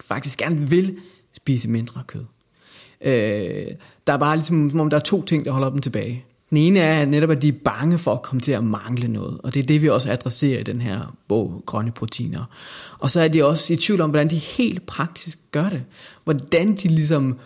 faktisk 0.01 0.39
gerne 0.39 0.57
vil 0.57 0.97
spise 1.33 1.71
mindre 1.71 2.03
kød. 2.07 2.25
Øh, 3.05 3.67
der 4.07 4.13
er 4.13 4.17
bare 4.17 4.37
ligesom, 4.37 4.71
som 4.71 4.81
om 4.81 4.91
der 4.91 4.97
er 4.97 5.01
to 5.01 5.23
ting, 5.25 5.45
der 5.45 5.51
holder 5.51 5.71
dem 5.71 5.81
tilbage. 5.81 6.25
Den 6.51 6.59
ene 6.59 6.81
er 6.81 7.05
netop, 7.05 7.31
at 7.31 7.43
de 7.43 7.49
er 7.49 7.53
bange 7.65 7.99
for 7.99 8.13
at 8.13 8.23
komme 8.23 8.41
til 8.41 8.53
at 8.53 8.65
mangle 8.65 9.09
noget, 9.09 9.39
og 9.43 9.55
det 9.55 9.63
er 9.63 9.67
det, 9.67 9.83
vi 9.83 9.89
også 9.89 10.11
adresserer 10.11 10.61
i 10.61 10.63
den 10.63 10.81
her 10.81 11.17
bog, 11.29 11.63
Grønne 11.67 11.93
Proteiner. 11.93 12.45
Og 12.99 13.11
så 13.11 13.21
er 13.21 13.29
de 13.29 13.45
også 13.45 13.73
i 13.73 13.77
tvivl 13.77 14.01
om, 14.01 14.11
hvordan 14.11 14.31
de 14.31 14.37
helt 14.37 14.87
praktisk 14.87 15.39
gør 15.51 15.69
det. 15.69 15.83
Hvordan 16.25 16.77
de 16.77 16.89
ligesom 16.89 17.39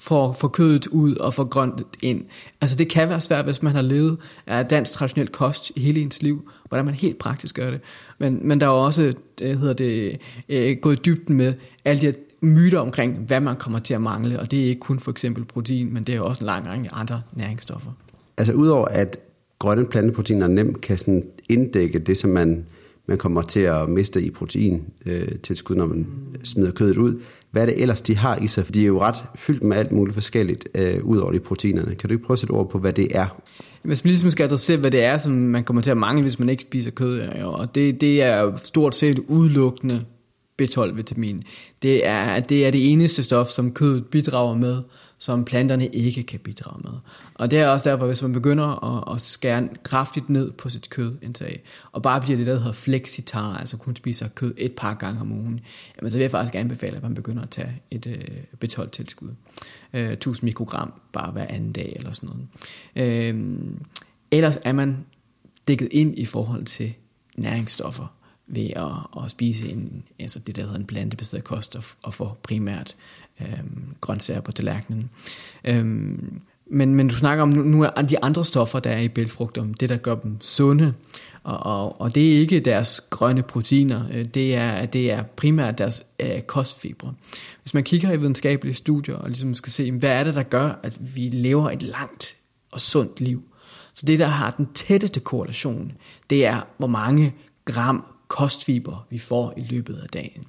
får, 0.00 0.32
får 0.32 0.48
kødet 0.48 0.86
ud 0.86 1.16
og 1.16 1.34
får 1.34 1.44
grønt 1.44 1.82
ind. 2.02 2.24
Altså 2.60 2.76
det 2.76 2.88
kan 2.88 3.08
være 3.08 3.20
svært, 3.20 3.44
hvis 3.44 3.62
man 3.62 3.74
har 3.74 3.82
levet 3.82 4.18
af 4.46 4.66
dansk 4.66 4.92
traditionel 4.92 5.28
kost 5.28 5.72
i 5.76 5.80
hele 5.80 6.00
ens 6.00 6.22
liv, 6.22 6.50
hvordan 6.68 6.84
man 6.84 6.94
helt 6.94 7.18
praktisk 7.18 7.54
gør 7.54 7.70
det. 7.70 7.80
Men, 8.18 8.48
men 8.48 8.60
der 8.60 8.66
er 8.66 8.70
også, 8.70 9.14
det 9.38 9.58
hedder 9.58 9.74
det, 9.74 10.18
øh, 10.48 10.76
gået 10.76 11.04
dybden 11.04 11.36
med 11.36 11.54
alle 11.84 12.00
de 12.00 12.06
her 12.06 12.12
myter 12.46 12.78
omkring, 12.78 13.18
hvad 13.18 13.40
man 13.40 13.56
kommer 13.56 13.78
til 13.78 13.94
at 13.94 14.00
mangle, 14.00 14.40
og 14.40 14.50
det 14.50 14.64
er 14.64 14.68
ikke 14.68 14.80
kun 14.80 14.98
for 14.98 15.10
eksempel 15.10 15.44
protein, 15.44 15.94
men 15.94 16.04
det 16.04 16.14
er 16.14 16.20
også 16.20 16.40
en 16.40 16.46
lang 16.46 16.66
række 16.66 16.88
andre 16.92 17.22
næringsstoffer. 17.32 17.90
Altså 18.36 18.52
udover 18.52 18.88
at 18.88 19.18
grønne 19.58 19.86
planteproteiner 19.86 20.46
nemt 20.46 20.80
kan 20.80 20.98
sådan 20.98 21.24
inddække 21.48 21.98
det, 21.98 22.16
som 22.16 22.30
man, 22.30 22.64
man 23.06 23.18
kommer 23.18 23.42
til 23.42 23.60
at 23.60 23.88
miste 23.88 24.22
i 24.22 24.30
protein 24.30 24.84
øh, 25.06 25.28
tilskud, 25.42 25.76
når 25.76 25.86
man 25.86 25.98
mm. 25.98 26.44
smider 26.44 26.72
kødet 26.72 26.96
ud, 26.96 27.20
hvad 27.50 27.62
er 27.62 27.66
det 27.66 27.82
ellers, 27.82 28.00
de 28.00 28.16
har 28.16 28.36
i 28.36 28.46
sig? 28.46 28.64
For 28.64 28.72
de 28.72 28.82
er 28.82 28.86
jo 28.86 29.00
ret 29.00 29.24
fyldt 29.34 29.62
med 29.62 29.76
alt 29.76 29.92
muligt 29.92 30.14
forskelligt, 30.14 30.68
øh, 30.74 31.04
ud 31.04 31.18
over 31.18 31.32
de 31.32 31.40
proteinerne. 31.40 31.94
Kan 31.94 32.08
du 32.08 32.14
ikke 32.14 32.26
prøve 32.26 32.34
at 32.34 32.38
sætte 32.38 32.52
ord 32.52 32.70
på, 32.70 32.78
hvad 32.78 32.92
det 32.92 33.16
er? 33.16 33.40
Hvis 33.82 34.04
man 34.04 34.08
ligesom 34.08 34.30
skal 34.30 34.44
adressere, 34.44 34.76
hvad 34.76 34.90
det 34.90 35.04
er, 35.04 35.16
som 35.16 35.32
man 35.32 35.64
kommer 35.64 35.82
til 35.82 35.90
at 35.90 35.96
mangle, 35.96 36.22
hvis 36.22 36.38
man 36.38 36.48
ikke 36.48 36.62
spiser 36.62 36.90
kød, 36.90 37.20
og 37.42 37.74
det, 37.74 38.00
det 38.00 38.22
er 38.22 38.56
stort 38.56 38.94
set 38.94 39.18
udelukkende 39.18 40.04
B12-vitamin. 40.62 41.42
Det 41.82 42.06
er, 42.06 42.40
det 42.40 42.66
er 42.66 42.70
det 42.70 42.92
eneste 42.92 43.22
stof, 43.22 43.48
som 43.48 43.72
kødet 43.72 44.06
bidrager 44.06 44.54
med, 44.54 44.82
som 45.18 45.44
planterne 45.44 45.86
ikke 45.86 46.22
kan 46.22 46.40
bidrage 46.40 46.80
med. 46.84 46.92
Og 47.34 47.50
det 47.50 47.58
er 47.58 47.68
også 47.68 47.90
derfor, 47.90 48.06
hvis 48.06 48.22
man 48.22 48.32
begynder 48.32 48.84
at, 48.84 49.14
at 49.14 49.20
skære 49.20 49.68
kraftigt 49.82 50.30
ned 50.30 50.52
på 50.52 50.68
sit 50.68 50.90
kødindtag, 50.90 51.62
og 51.92 52.02
bare 52.02 52.20
bliver 52.20 52.36
det, 52.36 52.46
der 52.46 52.56
hedder 52.56 52.72
flexitar, 52.72 53.56
altså 53.56 53.76
kun 53.76 53.96
spiser 53.96 54.28
kød 54.28 54.54
et 54.56 54.72
par 54.72 54.94
gange 54.94 55.20
om 55.20 55.32
ugen, 55.32 55.60
jamen 55.96 56.10
så 56.10 56.16
vil 56.16 56.22
jeg 56.22 56.30
faktisk 56.30 56.54
anbefale, 56.54 56.96
at 56.96 57.02
man 57.02 57.14
begynder 57.14 57.42
at 57.42 57.50
tage 57.50 57.80
et 57.90 58.06
øh, 58.06 58.64
B12-tilskud. 58.64 59.30
Øh, 59.92 60.12
1000 60.12 60.44
mikrogram 60.44 60.92
bare 61.12 61.32
hver 61.32 61.46
anden 61.48 61.72
dag 61.72 61.92
eller 61.96 62.12
sådan 62.12 62.30
noget. 62.94 63.24
Øh, 63.34 63.58
ellers 64.30 64.58
er 64.64 64.72
man 64.72 65.06
dækket 65.68 65.88
ind 65.90 66.18
i 66.18 66.24
forhold 66.24 66.64
til 66.64 66.94
næringsstoffer 67.36 68.16
ved 68.46 68.70
at, 68.76 69.24
at 69.24 69.30
spise 69.30 69.72
en, 69.72 70.02
altså 70.18 70.38
det, 70.38 70.56
der 70.56 70.62
hedder 70.62 70.76
en 70.76 70.86
plantebaseret 70.86 71.44
kost, 71.44 71.76
og, 71.76 71.84
og 72.02 72.14
få 72.14 72.30
primært 72.42 72.96
øhm, 73.40 73.84
grøntsager 74.00 74.40
på 74.40 74.52
tallerkenen. 74.52 75.10
Øhm, 75.64 76.40
men, 76.70 76.94
men 76.94 77.08
du 77.08 77.14
snakker 77.14 77.42
om 77.42 77.48
nu 77.48 77.82
er 77.82 78.02
de 78.02 78.24
andre 78.24 78.44
stoffer, 78.44 78.80
der 78.80 78.90
er 78.90 79.00
i 79.00 79.08
bælfrugter, 79.08 79.66
det 79.80 79.88
der 79.88 79.96
gør 79.96 80.14
dem 80.14 80.36
sunde, 80.40 80.94
og, 81.42 81.58
og, 81.58 82.00
og 82.00 82.14
det 82.14 82.34
er 82.34 82.38
ikke 82.38 82.60
deres 82.60 83.00
grønne 83.10 83.42
proteiner, 83.42 84.04
øh, 84.12 84.24
det 84.24 84.54
er, 84.54 84.86
det 84.86 85.10
er 85.10 85.22
primært 85.22 85.78
deres 85.78 86.04
øh, 86.20 86.40
kostfibre. 86.40 87.14
Hvis 87.62 87.74
man 87.74 87.84
kigger 87.84 88.12
i 88.12 88.16
videnskabelige 88.16 88.74
studier 88.74 89.14
og 89.14 89.28
ligesom 89.28 89.54
skal 89.54 89.72
se, 89.72 89.92
hvad 89.92 90.10
er 90.10 90.24
det, 90.24 90.34
der 90.34 90.42
gør, 90.42 90.78
at 90.82 91.16
vi 91.16 91.20
lever 91.20 91.70
et 91.70 91.82
langt 91.82 92.36
og 92.72 92.80
sundt 92.80 93.20
liv, 93.20 93.42
så 93.94 94.06
det, 94.06 94.18
der 94.18 94.26
har 94.26 94.50
den 94.50 94.68
tætteste 94.74 95.20
korrelation, 95.20 95.92
det 96.30 96.46
er, 96.46 96.60
hvor 96.78 96.86
mange 96.86 97.34
gram 97.64 98.04
kostfiber, 98.28 99.06
vi 99.10 99.18
får 99.18 99.54
i 99.56 99.62
løbet 99.62 99.96
af 100.02 100.08
dagen. 100.08 100.44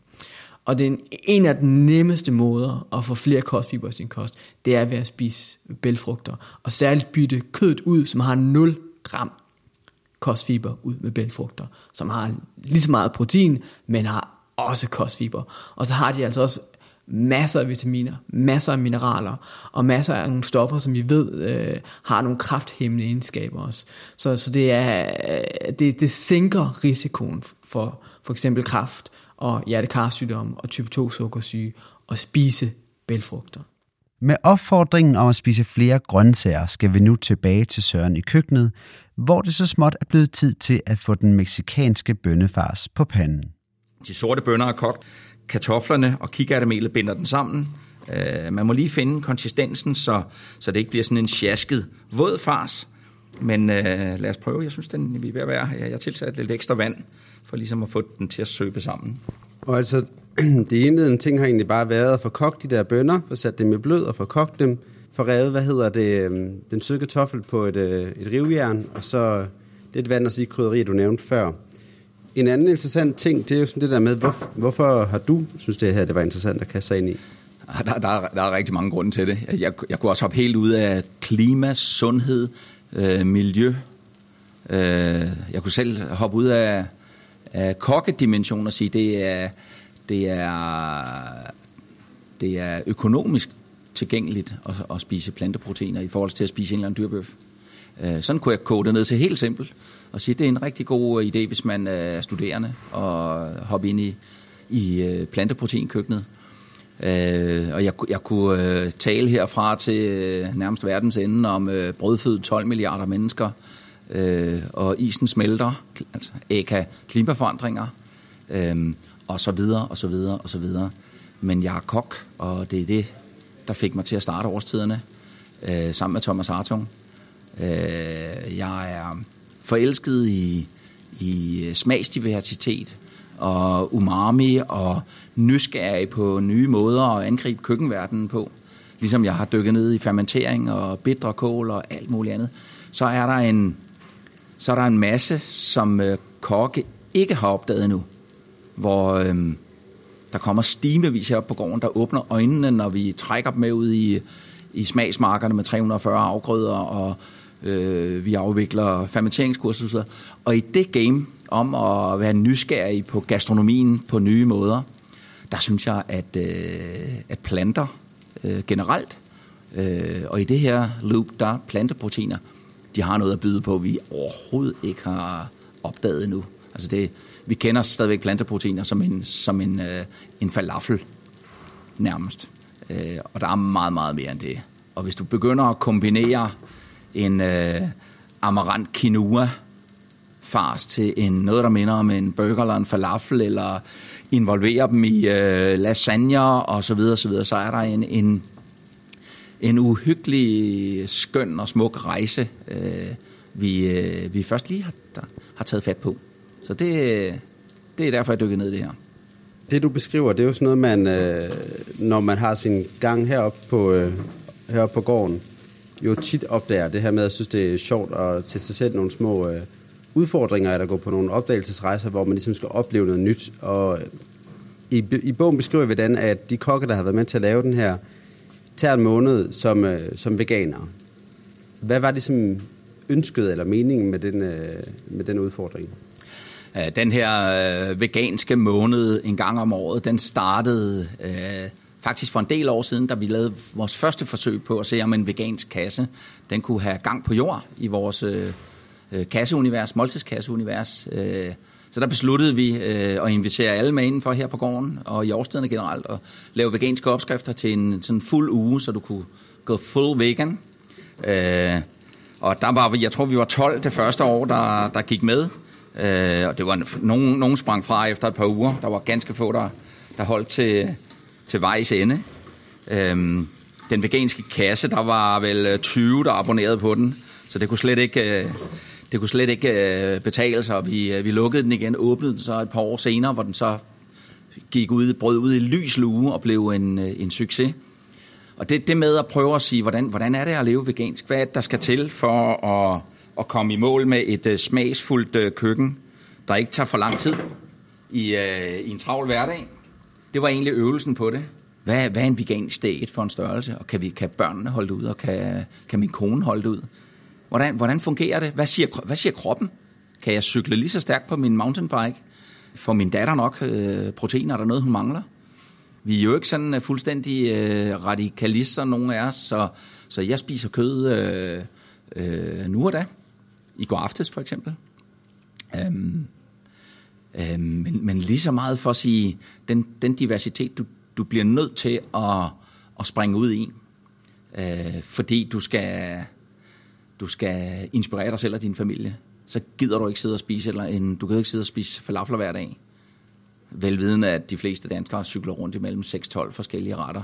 Og 0.65 0.77
det 0.77 0.83
er 0.83 0.91
en, 0.91 0.99
en 1.11 1.45
af 1.45 1.55
de 1.55 1.67
nemmeste 1.67 2.31
måder 2.31 2.87
at 2.93 3.05
få 3.05 3.15
flere 3.15 3.41
kostfiber 3.41 3.87
i 3.87 3.91
sin 3.91 4.07
kost, 4.07 4.33
det 4.65 4.75
er 4.75 4.85
ved 4.85 4.97
at 4.97 5.07
spise 5.07 5.59
bælfrugter. 5.81 6.59
Og 6.63 6.71
særligt 6.71 7.11
bytte 7.11 7.39
kødet 7.39 7.81
ud, 7.81 8.05
som 8.05 8.19
har 8.19 8.35
0 8.35 8.77
gram 9.03 9.31
kostfiber 10.19 10.75
ud 10.83 10.95
med 10.99 11.11
bælfrugter, 11.11 11.65
som 11.93 12.09
har 12.09 12.31
lige 12.63 12.81
så 12.81 12.91
meget 12.91 13.11
protein, 13.11 13.63
men 13.87 14.05
har 14.05 14.37
også 14.55 14.89
kostfiber. 14.89 15.43
Og 15.75 15.87
så 15.87 15.93
har 15.93 16.11
de 16.11 16.25
altså 16.25 16.41
også 16.41 16.59
masser 17.07 17.59
af 17.59 17.67
vitaminer, 17.67 18.13
masser 18.27 18.71
af 18.71 18.79
mineraler, 18.79 19.69
og 19.71 19.85
masser 19.85 20.13
af 20.13 20.29
nogle 20.29 20.43
stoffer, 20.43 20.77
som 20.77 20.93
vi 20.93 21.09
ved 21.09 21.33
øh, 21.33 21.79
har 22.03 22.21
nogle 22.21 22.37
krafthæmmende 22.37 23.03
egenskaber 23.03 23.61
også. 23.61 23.85
Så, 24.17 24.35
så 24.35 24.51
det, 24.51 24.71
er, 24.71 25.11
øh, 25.29 25.73
det, 25.79 25.99
det 25.99 26.11
sænker 26.11 26.83
risikoen 26.83 27.43
for 27.63 28.01
for 28.27 28.33
eksempel 28.33 28.63
kræft 28.63 29.09
og 29.37 29.63
hjertekarsygdom 29.67 30.57
og 30.57 30.69
type 30.69 30.89
2 30.89 31.09
sukkersyge 31.09 31.73
og 32.07 32.17
spise 32.17 32.71
bælfrugter. 33.07 33.61
Med 34.21 34.35
opfordringen 34.43 35.15
om 35.15 35.27
at 35.27 35.35
spise 35.35 35.63
flere 35.63 35.99
grøntsager 35.99 36.65
skal 36.65 36.93
vi 36.93 36.99
nu 36.99 37.15
tilbage 37.15 37.65
til 37.65 37.83
Søren 37.83 38.17
i 38.17 38.21
køkkenet, 38.21 38.71
hvor 39.15 39.41
det 39.41 39.55
så 39.55 39.67
småt 39.67 39.97
er 40.01 40.05
blevet 40.05 40.31
tid 40.31 40.53
til 40.53 40.81
at 40.85 40.99
få 40.99 41.15
den 41.15 41.33
meksikanske 41.33 42.15
bønnefars 42.15 42.89
på 42.89 43.05
panden. 43.05 43.43
De 44.07 44.13
sorte 44.13 44.41
bønner 44.41 44.65
er 44.65 44.71
kogt, 44.71 45.03
kartoflerne 45.49 46.17
og 46.19 46.31
kikærtemelet 46.31 46.93
binder 46.93 47.13
den 47.13 47.25
sammen. 47.25 47.67
Øh, 48.13 48.53
man 48.53 48.65
må 48.65 48.73
lige 48.73 48.89
finde 48.89 49.21
konsistensen, 49.21 49.95
så, 49.95 50.21
så 50.59 50.71
det 50.71 50.79
ikke 50.79 50.89
bliver 50.89 51.03
sådan 51.03 51.17
en 51.17 51.27
sjasket 51.27 51.87
våd 52.11 52.37
fars. 52.39 52.87
Men 53.41 53.69
øh, 53.69 54.19
lad 54.19 54.29
os 54.29 54.37
prøve. 54.37 54.63
Jeg 54.63 54.71
synes, 54.71 54.87
den 54.87 55.23
vi 55.23 55.29
er 55.29 55.33
ved 55.33 55.41
at 55.41 55.47
være. 55.47 55.69
Jeg 55.79 55.99
tilsat 55.99 56.37
lidt 56.37 56.51
ekstra 56.51 56.73
vand, 56.73 56.95
for 57.45 57.57
ligesom 57.57 57.83
at 57.83 57.89
få 57.89 58.03
den 58.19 58.27
til 58.27 58.41
at 58.41 58.47
søbe 58.47 58.81
sammen. 58.81 59.19
Og 59.61 59.77
altså, 59.77 60.05
det 60.69 60.71
indledende 60.71 61.17
ting 61.17 61.39
har 61.39 61.45
egentlig 61.45 61.67
bare 61.67 61.89
været 61.89 62.13
at 62.13 62.21
få 62.21 62.29
kogt 62.29 62.63
de 62.63 62.67
der 62.67 62.83
bønner, 62.83 63.19
få 63.27 63.35
sat 63.35 63.59
dem 63.59 63.73
i 63.73 63.77
blød 63.77 64.03
og 64.03 64.15
få 64.15 64.25
kogt 64.25 64.59
dem, 64.59 64.79
få 65.13 65.23
revet, 65.23 65.51
hvad 65.51 65.61
hedder 65.61 65.89
det, 65.89 66.21
øh, 66.21 66.49
den 66.71 66.81
søde 66.81 66.99
kartoffel 66.99 67.41
på 67.41 67.63
et, 67.63 67.75
øh, 67.75 68.11
et 68.11 68.27
rivjern, 68.31 68.85
og 68.95 69.03
så 69.03 69.45
lidt 69.93 70.09
vand 70.09 70.25
og 70.25 70.31
sige 70.31 70.45
krydderi, 70.45 70.83
du 70.83 70.93
nævnte 70.93 71.23
før. 71.23 71.51
En 72.37 72.47
anden 72.47 72.67
interessant 72.67 73.15
ting, 73.15 73.49
det 73.49 73.55
er 73.55 73.59
jo 73.59 73.65
sådan 73.65 73.81
det 73.81 73.89
der 73.89 73.99
med, 73.99 74.15
hvor, 74.15 74.49
hvorfor 74.55 75.05
har 75.05 75.17
du 75.17 75.45
synes 75.57 75.77
det 75.77 75.93
her, 75.93 76.05
det 76.05 76.15
var 76.15 76.21
interessant 76.21 76.61
at 76.61 76.67
kaste 76.67 76.87
sig 76.87 76.97
ind 76.97 77.09
i? 77.09 77.17
Ah, 77.67 77.85
der, 77.85 77.93
der, 77.93 78.07
er, 78.07 78.27
der 78.27 78.41
er 78.41 78.55
rigtig 78.55 78.73
mange 78.73 78.91
grunde 78.91 79.11
til 79.11 79.27
det. 79.27 79.37
Jeg, 79.57 79.73
jeg 79.89 79.99
kunne 79.99 80.11
også 80.11 80.23
hoppe 80.23 80.35
helt 80.35 80.55
ud 80.55 80.69
af 80.69 81.03
klima, 81.21 81.73
sundhed, 81.73 82.47
øh, 82.93 83.27
miljø. 83.27 83.73
Øh, 84.69 85.27
jeg 85.51 85.63
kunne 85.63 85.71
selv 85.71 86.03
hoppe 86.03 86.37
ud 86.37 86.45
af, 86.45 86.85
af 87.53 87.79
kokkedimensionen 87.79 88.67
og 88.67 88.73
sige, 88.73 88.89
det 88.89 89.23
er, 89.23 89.49
det 90.09 90.29
er, 90.29 91.03
det 92.41 92.59
er 92.59 92.81
økonomisk 92.87 93.49
tilgængeligt 93.95 94.55
at, 94.65 94.75
at 94.95 95.01
spise 95.01 95.31
planteproteiner 95.31 96.01
i 96.01 96.07
forhold 96.07 96.31
til 96.31 96.43
at 96.43 96.49
spise 96.49 96.73
en 96.73 96.79
eller 96.79 96.87
anden 96.87 97.03
dyrbøf. 97.03 97.33
Øh, 98.03 98.21
sådan 98.21 98.39
kunne 98.39 98.51
jeg 98.51 98.63
kode 98.63 98.85
det 98.85 98.93
ned 98.93 99.05
til 99.05 99.17
helt 99.17 99.39
simpelt 99.39 99.73
og 100.11 100.21
sige, 100.21 100.33
at 100.33 100.39
det 100.39 100.45
er 100.45 100.49
en 100.49 100.61
rigtig 100.61 100.85
god 100.85 101.23
øh, 101.23 101.27
idé, 101.27 101.47
hvis 101.47 101.65
man 101.65 101.87
øh, 101.87 101.93
er 101.93 102.21
studerende 102.21 102.73
og 102.91 103.49
hoppe 103.65 103.89
ind 103.89 103.99
i, 103.99 104.15
i 104.69 105.01
øh, 105.01 105.25
planteproteinkøkkenet. 105.25 106.25
Øh, 106.99 107.67
og 107.73 107.83
jeg, 107.83 107.93
jeg 108.09 108.23
kunne 108.23 108.91
tale 108.91 109.29
herfra 109.29 109.75
til 109.75 110.49
nærmest 110.55 110.85
verdens 110.85 111.17
ende 111.17 111.49
om 111.49 111.69
brødfødt 111.99 112.43
12 112.43 112.67
milliarder 112.67 113.05
mennesker, 113.05 113.49
og 114.73 114.95
isen 114.97 115.27
smelter, 115.27 115.83
altså 116.13 116.31
æka 116.49 116.83
klimaforandringer, 117.07 117.87
og 119.27 119.39
så 119.39 119.51
videre, 119.51 119.87
og 119.87 119.97
så 119.97 120.07
videre, 120.07 120.37
og 120.37 120.49
så 120.49 120.57
videre. 120.57 120.89
Men 121.41 121.63
jeg 121.63 121.75
er 121.75 121.79
kok, 121.79 122.15
og 122.37 122.71
det 122.71 122.81
er 122.81 122.85
det, 122.85 123.05
der 123.67 123.73
fik 123.73 123.95
mig 123.95 124.05
til 124.05 124.15
at 124.15 124.23
starte 124.23 124.47
årstiderne, 124.47 125.01
øh, 125.63 125.93
sammen 125.93 126.13
med 126.13 126.21
Thomas 126.21 126.47
Hartung. 126.47 126.89
Øh, 127.59 128.57
jeg 128.57 128.91
er 128.91 129.23
forelsket 129.67 130.27
i, 130.27 130.67
i 131.19 131.65
øh, 131.65 131.73
smagsdiversitet 131.73 132.95
og 133.37 133.95
umami 133.95 134.59
og 134.69 135.01
nysgerrig 135.35 136.09
på 136.09 136.39
nye 136.39 136.67
måder 136.67 137.03
at 137.03 137.27
angribe 137.27 137.63
køkkenverdenen 137.63 138.27
på. 138.27 138.51
Ligesom 138.99 139.25
jeg 139.25 139.35
har 139.35 139.45
dykket 139.45 139.73
ned 139.73 139.93
i 139.93 139.97
fermentering 139.97 140.71
og 140.71 140.99
bitre 140.99 141.33
kål 141.33 141.71
og 141.71 141.83
alt 141.89 142.09
muligt 142.09 142.33
andet. 142.33 142.49
Så 142.91 143.05
er 143.05 143.25
der 143.25 143.33
en, 143.33 143.77
så 144.57 144.71
er 144.71 144.75
der 144.75 144.83
en 144.83 144.97
masse, 144.97 145.39
som 145.39 146.01
øh, 146.01 146.17
kokke 146.41 146.83
ikke 147.13 147.35
har 147.35 147.47
opdaget 147.47 147.83
endnu. 147.83 148.03
Hvor 148.75 149.13
øh, 149.13 149.35
der 150.33 150.39
kommer 150.39 150.61
stimevis 150.61 151.27
herop 151.27 151.47
på 151.47 151.53
gården, 151.53 151.81
der 151.81 151.97
åbner 151.97 152.31
øjnene, 152.31 152.71
når 152.71 152.89
vi 152.89 153.13
trækker 153.17 153.51
dem 153.51 153.59
med 153.59 153.71
ud 153.71 153.91
i, 153.91 154.19
i 154.73 154.85
smagsmarkerne 154.85 155.53
med 155.53 155.63
340 155.63 156.19
afgrøder, 156.19 156.77
og 156.77 157.15
øh, 157.63 158.25
vi 158.25 158.33
afvikler 158.33 159.07
fermenteringskurser. 159.07 160.03
Og 160.45 160.57
i 160.57 160.59
det 160.59 160.91
game 160.91 161.25
om 161.47 161.75
at 161.75 162.19
være 162.19 162.33
nysgerrig 162.33 163.05
på 163.05 163.19
gastronomien 163.19 163.99
på 163.99 164.19
nye 164.19 164.45
måder, 164.45 164.81
der 165.51 165.57
synes 165.57 165.87
jeg, 165.87 166.03
at, 166.07 166.37
øh, 166.37 167.15
at 167.29 167.39
planter 167.39 167.97
øh, 168.43 168.63
generelt, 168.67 169.17
øh, 169.75 170.23
og 170.29 170.41
i 170.41 170.43
det 170.43 170.59
her 170.59 170.89
loop, 171.03 171.25
der 171.39 171.57
planteproteiner, 171.67 172.37
de 172.95 173.01
har 173.01 173.17
noget 173.17 173.33
at 173.33 173.39
byde 173.39 173.61
på, 173.61 173.77
vi 173.77 173.99
overhovedet 174.11 174.73
ikke 174.83 175.03
har 175.03 175.49
opdaget 175.83 176.23
endnu. 176.23 176.43
Altså 176.73 176.87
det, 176.87 177.11
vi 177.45 177.55
kender 177.55 177.81
stadigvæk 177.81 178.21
planteproteiner 178.21 178.83
som 178.83 179.01
en, 179.01 179.23
som 179.23 179.61
en, 179.61 179.79
øh, 179.79 180.05
en 180.41 180.49
falafel 180.49 181.03
nærmest. 181.97 182.49
Øh, 182.89 183.17
og 183.33 183.41
der 183.41 183.47
er 183.47 183.55
meget, 183.55 183.93
meget 183.93 184.15
mere 184.15 184.31
end 184.31 184.39
det. 184.39 184.61
Og 184.95 185.03
hvis 185.03 185.15
du 185.15 185.23
begynder 185.23 185.63
at 185.63 185.79
kombinere 185.79 186.51
en 187.17 187.41
øh, 187.41 187.81
amarant 188.41 188.93
quinoa 188.93 189.49
fars 190.41 190.85
til 190.85 191.13
en, 191.17 191.33
noget, 191.33 191.63
der 191.63 191.69
minder 191.69 191.93
om 191.93 192.11
en 192.11 192.31
burger 192.31 192.61
eller 192.61 192.75
en 192.75 192.85
falafel, 192.85 193.41
eller 193.41 193.79
involvere 194.31 194.87
dem 194.87 195.03
i 195.03 195.27
øh, 195.27 195.79
lasagne 195.79 196.41
og 196.41 196.83
så 196.83 196.93
videre, 196.93 197.17
så 197.17 197.29
videre, 197.29 197.45
så 197.45 197.55
er 197.55 197.71
der 197.71 197.77
en, 197.77 198.03
en, 198.03 198.43
en 199.61 199.79
uhyggelig 199.79 201.09
skøn 201.09 201.59
og 201.59 201.69
smuk 201.69 202.05
rejse, 202.05 202.47
øh, 202.67 203.07
vi, 203.53 203.87
øh, 203.87 204.33
vi 204.33 204.43
først 204.43 204.69
lige 204.69 204.83
har, 204.83 204.93
der, 205.15 205.21
har 205.55 205.65
taget 205.65 205.83
fat 205.83 205.97
på. 205.97 206.15
Så 206.61 206.73
det, 206.73 206.89
det 207.97 208.07
er 208.07 208.11
derfor, 208.11 208.33
jeg 208.33 208.39
dykker 208.39 208.57
ned 208.57 208.67
i 208.67 208.71
det 208.71 208.79
her. 208.79 208.91
Det, 209.71 209.83
du 209.83 209.89
beskriver, 209.89 210.33
det 210.33 210.43
er 210.43 210.47
jo 210.47 210.53
sådan 210.53 210.65
noget, 210.65 210.77
man, 210.77 211.07
øh, 211.07 211.51
når 211.99 212.19
man 212.19 212.37
har 212.37 212.55
sin 212.55 212.85
gang 212.99 213.27
heroppe 213.27 213.59
på, 213.69 213.91
øh, 213.91 214.13
heroppe 214.69 214.93
på 214.93 215.01
gården, 215.01 215.41
jo 216.01 216.15
tit 216.15 216.43
opdager 216.43 216.89
det 216.89 217.01
her 217.01 217.11
med, 217.11 217.19
at 217.19 217.23
jeg 217.23 217.31
synes, 217.31 217.47
det 217.47 217.73
er 217.73 217.77
sjovt 217.77 218.13
at 218.13 218.47
sætte 218.47 218.67
sig 218.67 218.75
selv 218.75 218.95
nogle 218.95 219.11
små 219.11 219.49
øh, 219.49 219.61
udfordringer, 220.13 220.73
eller 220.73 220.85
gå 220.85 220.97
på 220.97 221.09
nogle 221.09 221.31
opdagelsesrejser, 221.31 222.09
hvor 222.09 222.23
man 222.23 222.33
ligesom 222.33 222.53
skal 222.53 222.69
opleve 222.71 223.05
noget 223.05 223.21
nyt. 223.21 223.51
Og 223.61 223.99
øh, 223.99 224.05
i, 224.91 225.05
i 225.23 225.31
bogen 225.31 225.57
beskriver 225.57 225.85
vi, 225.85 225.87
hvordan 225.87 226.15
at 226.15 226.49
de 226.49 226.57
kokke, 226.57 226.87
der 226.87 226.95
har 226.95 227.03
været 227.03 227.15
med 227.15 227.25
til 227.25 227.37
at 227.37 227.41
lave 227.41 227.61
den 227.61 227.73
her, 227.73 227.97
tager 228.77 228.93
en 228.93 229.01
måned 229.01 229.51
som, 229.51 229.83
øh, 229.85 230.11
som 230.15 230.39
veganer. 230.39 230.89
Hvad 231.81 231.99
var 231.99 232.11
det 232.11 232.23
som 232.23 232.61
ønsket 233.09 233.51
eller 233.51 233.63
meningen 233.63 234.11
med 234.11 234.19
den, 234.19 234.41
øh, 234.41 234.83
med 235.07 235.25
den 235.25 235.39
udfordring? 235.39 235.89
Den 236.95 237.11
her 237.11 237.31
øh, 237.89 238.01
veganske 238.01 238.55
måned 238.55 239.21
en 239.23 239.37
gang 239.37 239.59
om 239.59 239.73
året, 239.73 240.05
den 240.05 240.17
startede 240.17 241.07
øh, 241.23 241.69
faktisk 242.07 242.31
for 242.31 242.39
en 242.39 242.45
del 242.49 242.69
år 242.69 242.81
siden, 242.81 243.07
da 243.07 243.13
vi 243.13 243.25
lavede 243.25 243.53
vores 243.73 243.97
første 243.97 244.25
forsøg 244.25 244.63
på 244.63 244.79
at 244.79 244.85
se, 244.85 245.01
om 245.01 245.13
en 245.13 245.27
vegansk 245.27 245.69
kasse, 245.69 246.07
den 246.49 246.61
kunne 246.61 246.81
have 246.81 246.97
gang 246.97 247.23
på 247.23 247.33
jord 247.33 247.63
i 247.77 247.87
vores 247.87 248.23
øh, 248.23 248.53
øh 249.11 249.29
kasseunivers, 249.29 249.95
måltidskasseunivers. 249.95 251.07
Øh, 251.11 251.53
så 251.91 251.99
der 251.99 252.07
besluttede 252.07 252.55
vi 252.55 252.77
øh, 252.77 253.25
at 253.25 253.31
invitere 253.31 253.71
alle 253.71 253.91
med 253.91 254.03
indenfor 254.03 254.31
her 254.31 254.47
på 254.47 254.57
gården, 254.57 254.99
og 255.05 255.25
i 255.25 255.31
årstiderne 255.31 255.69
generelt, 255.69 256.05
og 256.05 256.19
lave 256.53 256.73
veganske 256.73 257.11
opskrifter 257.11 257.53
til 257.53 257.73
en 257.73 258.01
sådan 258.01 258.21
fuld 258.21 258.49
uge, 258.49 258.81
så 258.81 258.91
du 258.91 258.99
kunne 258.99 259.25
gå 259.65 259.77
full 259.77 260.19
vegan. 260.19 260.59
Øh, 261.23 261.81
og 262.41 262.61
der 262.61 262.71
var 262.71 262.89
vi, 262.89 263.03
jeg 263.03 263.11
tror 263.11 263.25
vi 263.25 263.37
var 263.37 263.45
12 263.45 263.83
det 263.83 263.93
første 263.93 264.23
år, 264.23 264.45
der, 264.45 264.89
der 264.89 265.01
gik 265.01 265.23
med. 265.23 265.47
Øh, 265.99 266.47
og 266.47 266.57
det 266.57 266.65
var 266.65 266.83
nogen, 267.01 267.39
nogen 267.39 267.57
sprang 267.57 267.85
fra 267.85 268.05
efter 268.05 268.27
et 268.27 268.35
par 268.35 268.45
uger. 268.45 268.75
Der 268.81 268.87
var 268.87 268.99
ganske 268.99 269.33
få, 269.33 269.51
der, 269.51 269.69
der 270.17 270.23
holdt 270.23 270.47
til, 270.47 270.95
til 271.47 271.61
vejs 271.61 271.91
ende. 271.91 272.21
Øhm, 272.91 273.47
den 273.89 274.03
veganske 274.03 274.43
kasse, 274.43 274.89
der 274.89 275.03
var 275.03 275.39
vel 275.39 275.65
øh, 275.65 275.79
20, 275.79 276.23
der 276.23 276.31
abonnerede 276.31 276.77
på 276.77 276.95
den. 276.95 277.15
Så 277.49 277.59
det 277.59 277.69
kunne 277.69 277.77
slet 277.77 277.99
ikke, 277.99 278.41
øh, 278.41 278.51
det 279.11 279.19
kunne 279.19 279.29
slet 279.29 279.49
ikke 279.49 279.69
øh, 280.13 280.21
betale 280.21 280.63
sig. 280.63 280.85
Vi, 280.85 281.13
øh, 281.13 281.25
vi 281.25 281.31
lukkede 281.31 281.63
den 281.63 281.71
igen, 281.71 281.95
åbnede 281.97 282.31
den 282.31 282.39
så 282.39 282.61
et 282.61 282.69
par 282.69 282.81
år 282.81 282.97
senere, 282.97 283.33
hvor 283.33 283.43
den 283.43 283.53
så 283.53 283.77
gik 284.71 284.91
ud, 284.91 285.13
brød 285.13 285.37
ud 285.37 285.53
i 285.53 285.59
lys 285.59 285.97
lue 285.97 286.33
og 286.33 286.41
blev 286.41 286.67
en, 286.67 286.99
øh, 286.99 287.11
en 287.17 287.31
succes. 287.31 287.73
Og 288.57 288.69
det, 288.69 288.87
det 288.87 288.97
med 288.97 289.17
at 289.17 289.27
prøve 289.27 289.55
at 289.55 289.61
sige, 289.61 289.81
hvordan, 289.81 290.05
hvordan 290.05 290.35
er 290.35 290.45
det 290.45 290.51
at 290.51 290.65
leve 290.65 290.87
vegansk? 290.87 291.27
Hvad 291.27 291.37
er 291.37 291.45
det, 291.45 291.55
der 291.55 291.61
skal 291.61 291.79
til 291.79 292.09
for 292.09 292.65
at 292.65 293.01
at 293.39 293.47
komme 293.47 293.73
i 293.73 293.77
mål 293.77 294.07
med 294.07 294.23
et 294.25 294.45
øh, 294.45 294.57
smagsfuldt 294.57 295.35
øh, 295.35 295.51
køkken, 295.51 295.97
der 296.47 296.55
ikke 296.55 296.71
tager 296.71 296.87
for 296.87 296.97
lang 296.97 297.17
tid 297.17 297.33
i, 298.11 298.35
øh, 298.35 298.79
i 298.79 298.89
en 298.89 298.99
travl 298.99 299.25
hverdag 299.25 299.67
det 300.33 300.41
var 300.41 300.47
egentlig 300.47 300.73
øvelsen 300.73 301.15
på 301.15 301.29
det. 301.29 301.45
Hvad, 301.83 302.09
hvad 302.09 302.21
er 302.21 302.27
en 302.27 302.37
vegansk 302.37 302.81
diæt 302.81 303.09
for 303.09 303.23
en 303.23 303.29
størrelse? 303.29 303.77
Og 303.77 303.87
kan, 303.87 304.01
vi, 304.01 304.09
kan 304.09 304.29
børnene 304.29 304.69
holde 304.69 304.87
det 304.87 304.93
ud, 304.93 305.03
og 305.03 305.17
kan, 305.17 305.65
kan 305.89 305.99
min 305.99 306.09
kone 306.09 306.43
holde 306.43 306.61
det 306.61 306.69
ud? 306.69 306.81
Hvordan, 307.49 307.75
hvordan 307.75 307.99
fungerer 307.99 308.39
det? 308.39 308.51
Hvad 308.51 308.67
siger, 308.67 308.87
hvad 309.05 309.15
siger 309.15 309.33
kroppen? 309.33 309.71
Kan 310.21 310.33
jeg 310.33 310.43
cykle 310.43 310.75
lige 310.75 310.89
så 310.89 311.01
stærkt 311.01 311.27
på 311.27 311.35
min 311.35 311.57
mountainbike? 311.57 312.15
Får 312.75 312.93
min 312.93 313.09
datter 313.09 313.35
nok 313.35 313.57
øh, 313.61 314.11
proteiner? 314.11 314.53
Er 314.53 314.57
der 314.57 314.65
noget, 314.65 314.83
hun 314.83 314.91
mangler? 314.91 315.21
Vi 316.03 316.19
er 316.19 316.23
jo 316.23 316.35
ikke 316.35 316.47
sådan 316.47 316.73
øh, 316.73 316.81
fuldstændig 316.81 317.51
øh, 317.51 318.05
radikalister, 318.05 318.85
nogen 318.85 319.11
af 319.11 319.27
os, 319.27 319.35
så, 319.35 319.67
så 320.07 320.21
jeg 320.21 320.39
spiser 320.39 320.69
kød 320.69 321.11
øh, 321.11 321.63
øh, 322.15 322.67
nu 322.67 322.85
og 322.85 322.93
da. 322.93 323.05
I 323.77 323.85
går 323.85 323.97
aftes 323.97 324.29
for 324.29 324.41
eksempel. 324.41 324.75
Øhm, 325.75 326.27
Øh, 327.35 327.59
men, 327.59 328.05
men 328.05 328.19
lige 328.19 328.39
så 328.39 328.51
meget 328.51 328.79
for 328.79 328.89
at 328.89 328.95
sige, 328.95 329.37
den, 329.67 329.87
den 330.01 330.15
diversitet, 330.15 330.77
du, 330.77 330.85
du 331.17 331.23
bliver 331.23 331.43
nødt 331.43 331.75
til 331.75 331.99
at, 332.13 332.45
at 332.99 333.05
springe 333.05 333.37
ud 333.37 333.51
i, 333.51 333.69
øh, 334.57 335.01
fordi 335.03 335.49
du 335.51 335.59
skal, 335.59 336.23
du 337.19 337.27
skal 337.27 337.89
inspirere 337.93 338.31
dig 338.31 338.39
selv 338.39 338.53
og 338.53 338.61
din 338.61 338.75
familie, 338.75 339.17
så 339.45 339.59
gider 339.77 339.99
du 339.99 340.07
ikke 340.07 340.19
sidde 340.19 340.35
og 340.35 340.39
spise, 340.39 340.69
eller 340.69 340.83
en, 340.83 341.15
du 341.15 341.27
kan 341.27 341.37
ikke 341.37 341.49
sidde 341.49 341.61
og 341.61 341.65
spise 341.65 342.01
falafler 342.01 342.37
hver 342.37 342.51
dag. 342.51 342.79
Velvidende, 343.71 344.29
at 344.29 344.49
de 344.49 344.57
fleste 344.57 344.89
danskere 344.89 345.23
cykler 345.23 345.53
rundt 345.53 345.75
imellem 345.75 346.01
6-12 346.01 346.51
forskellige 346.51 346.95
retter. 346.95 347.23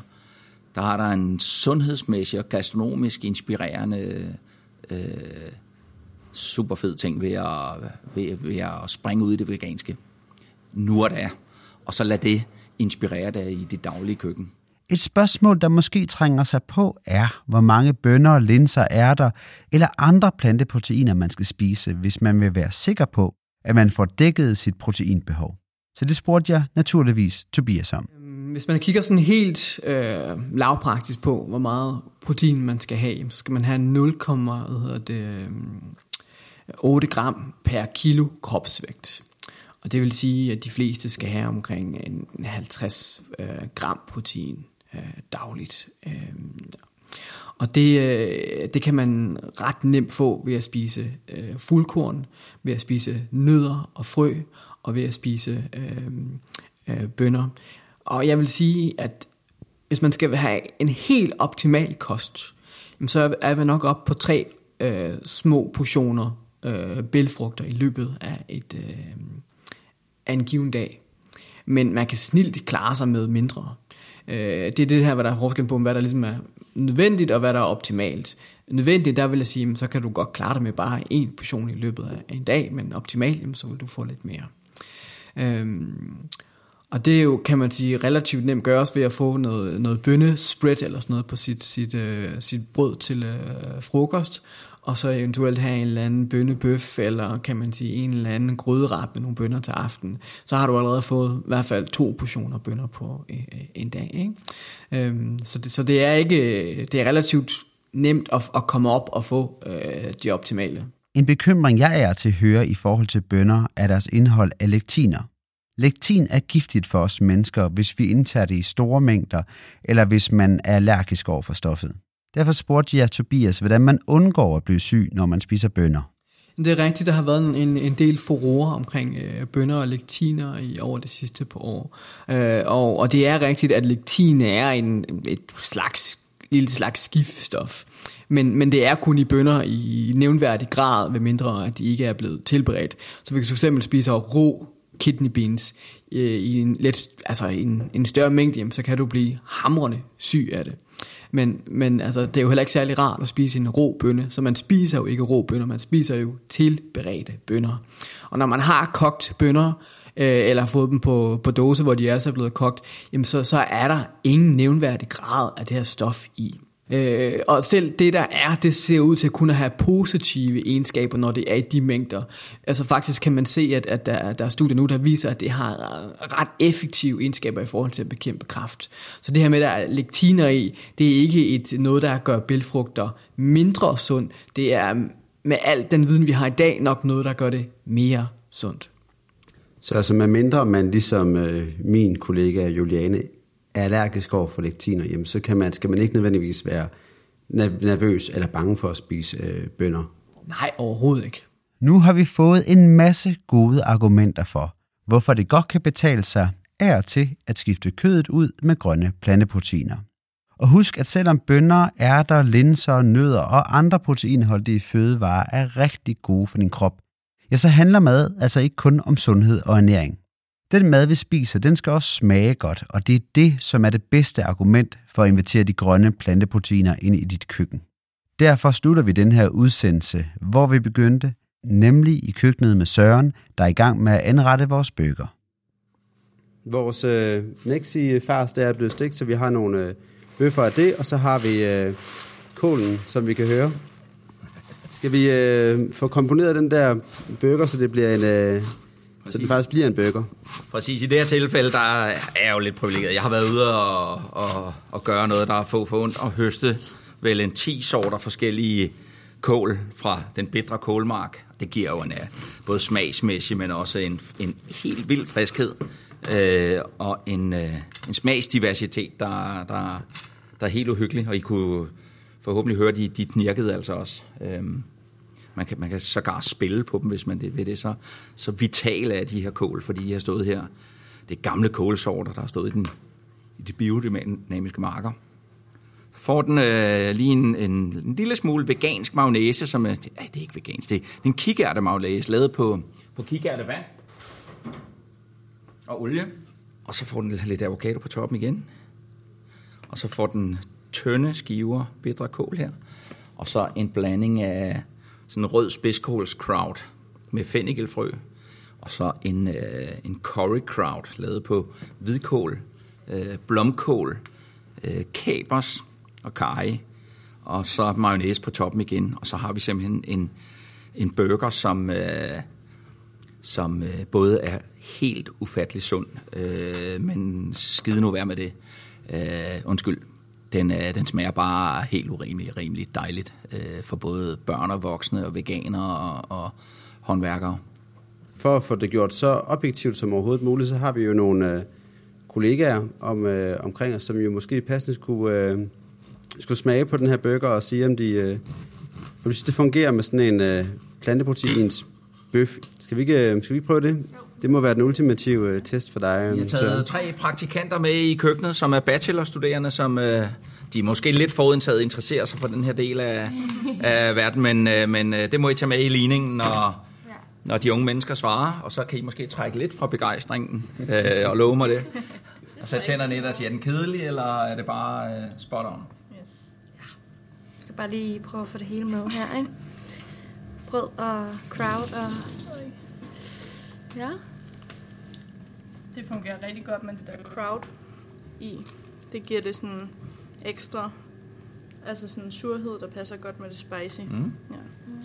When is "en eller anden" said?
95.76-96.30, 97.94-98.58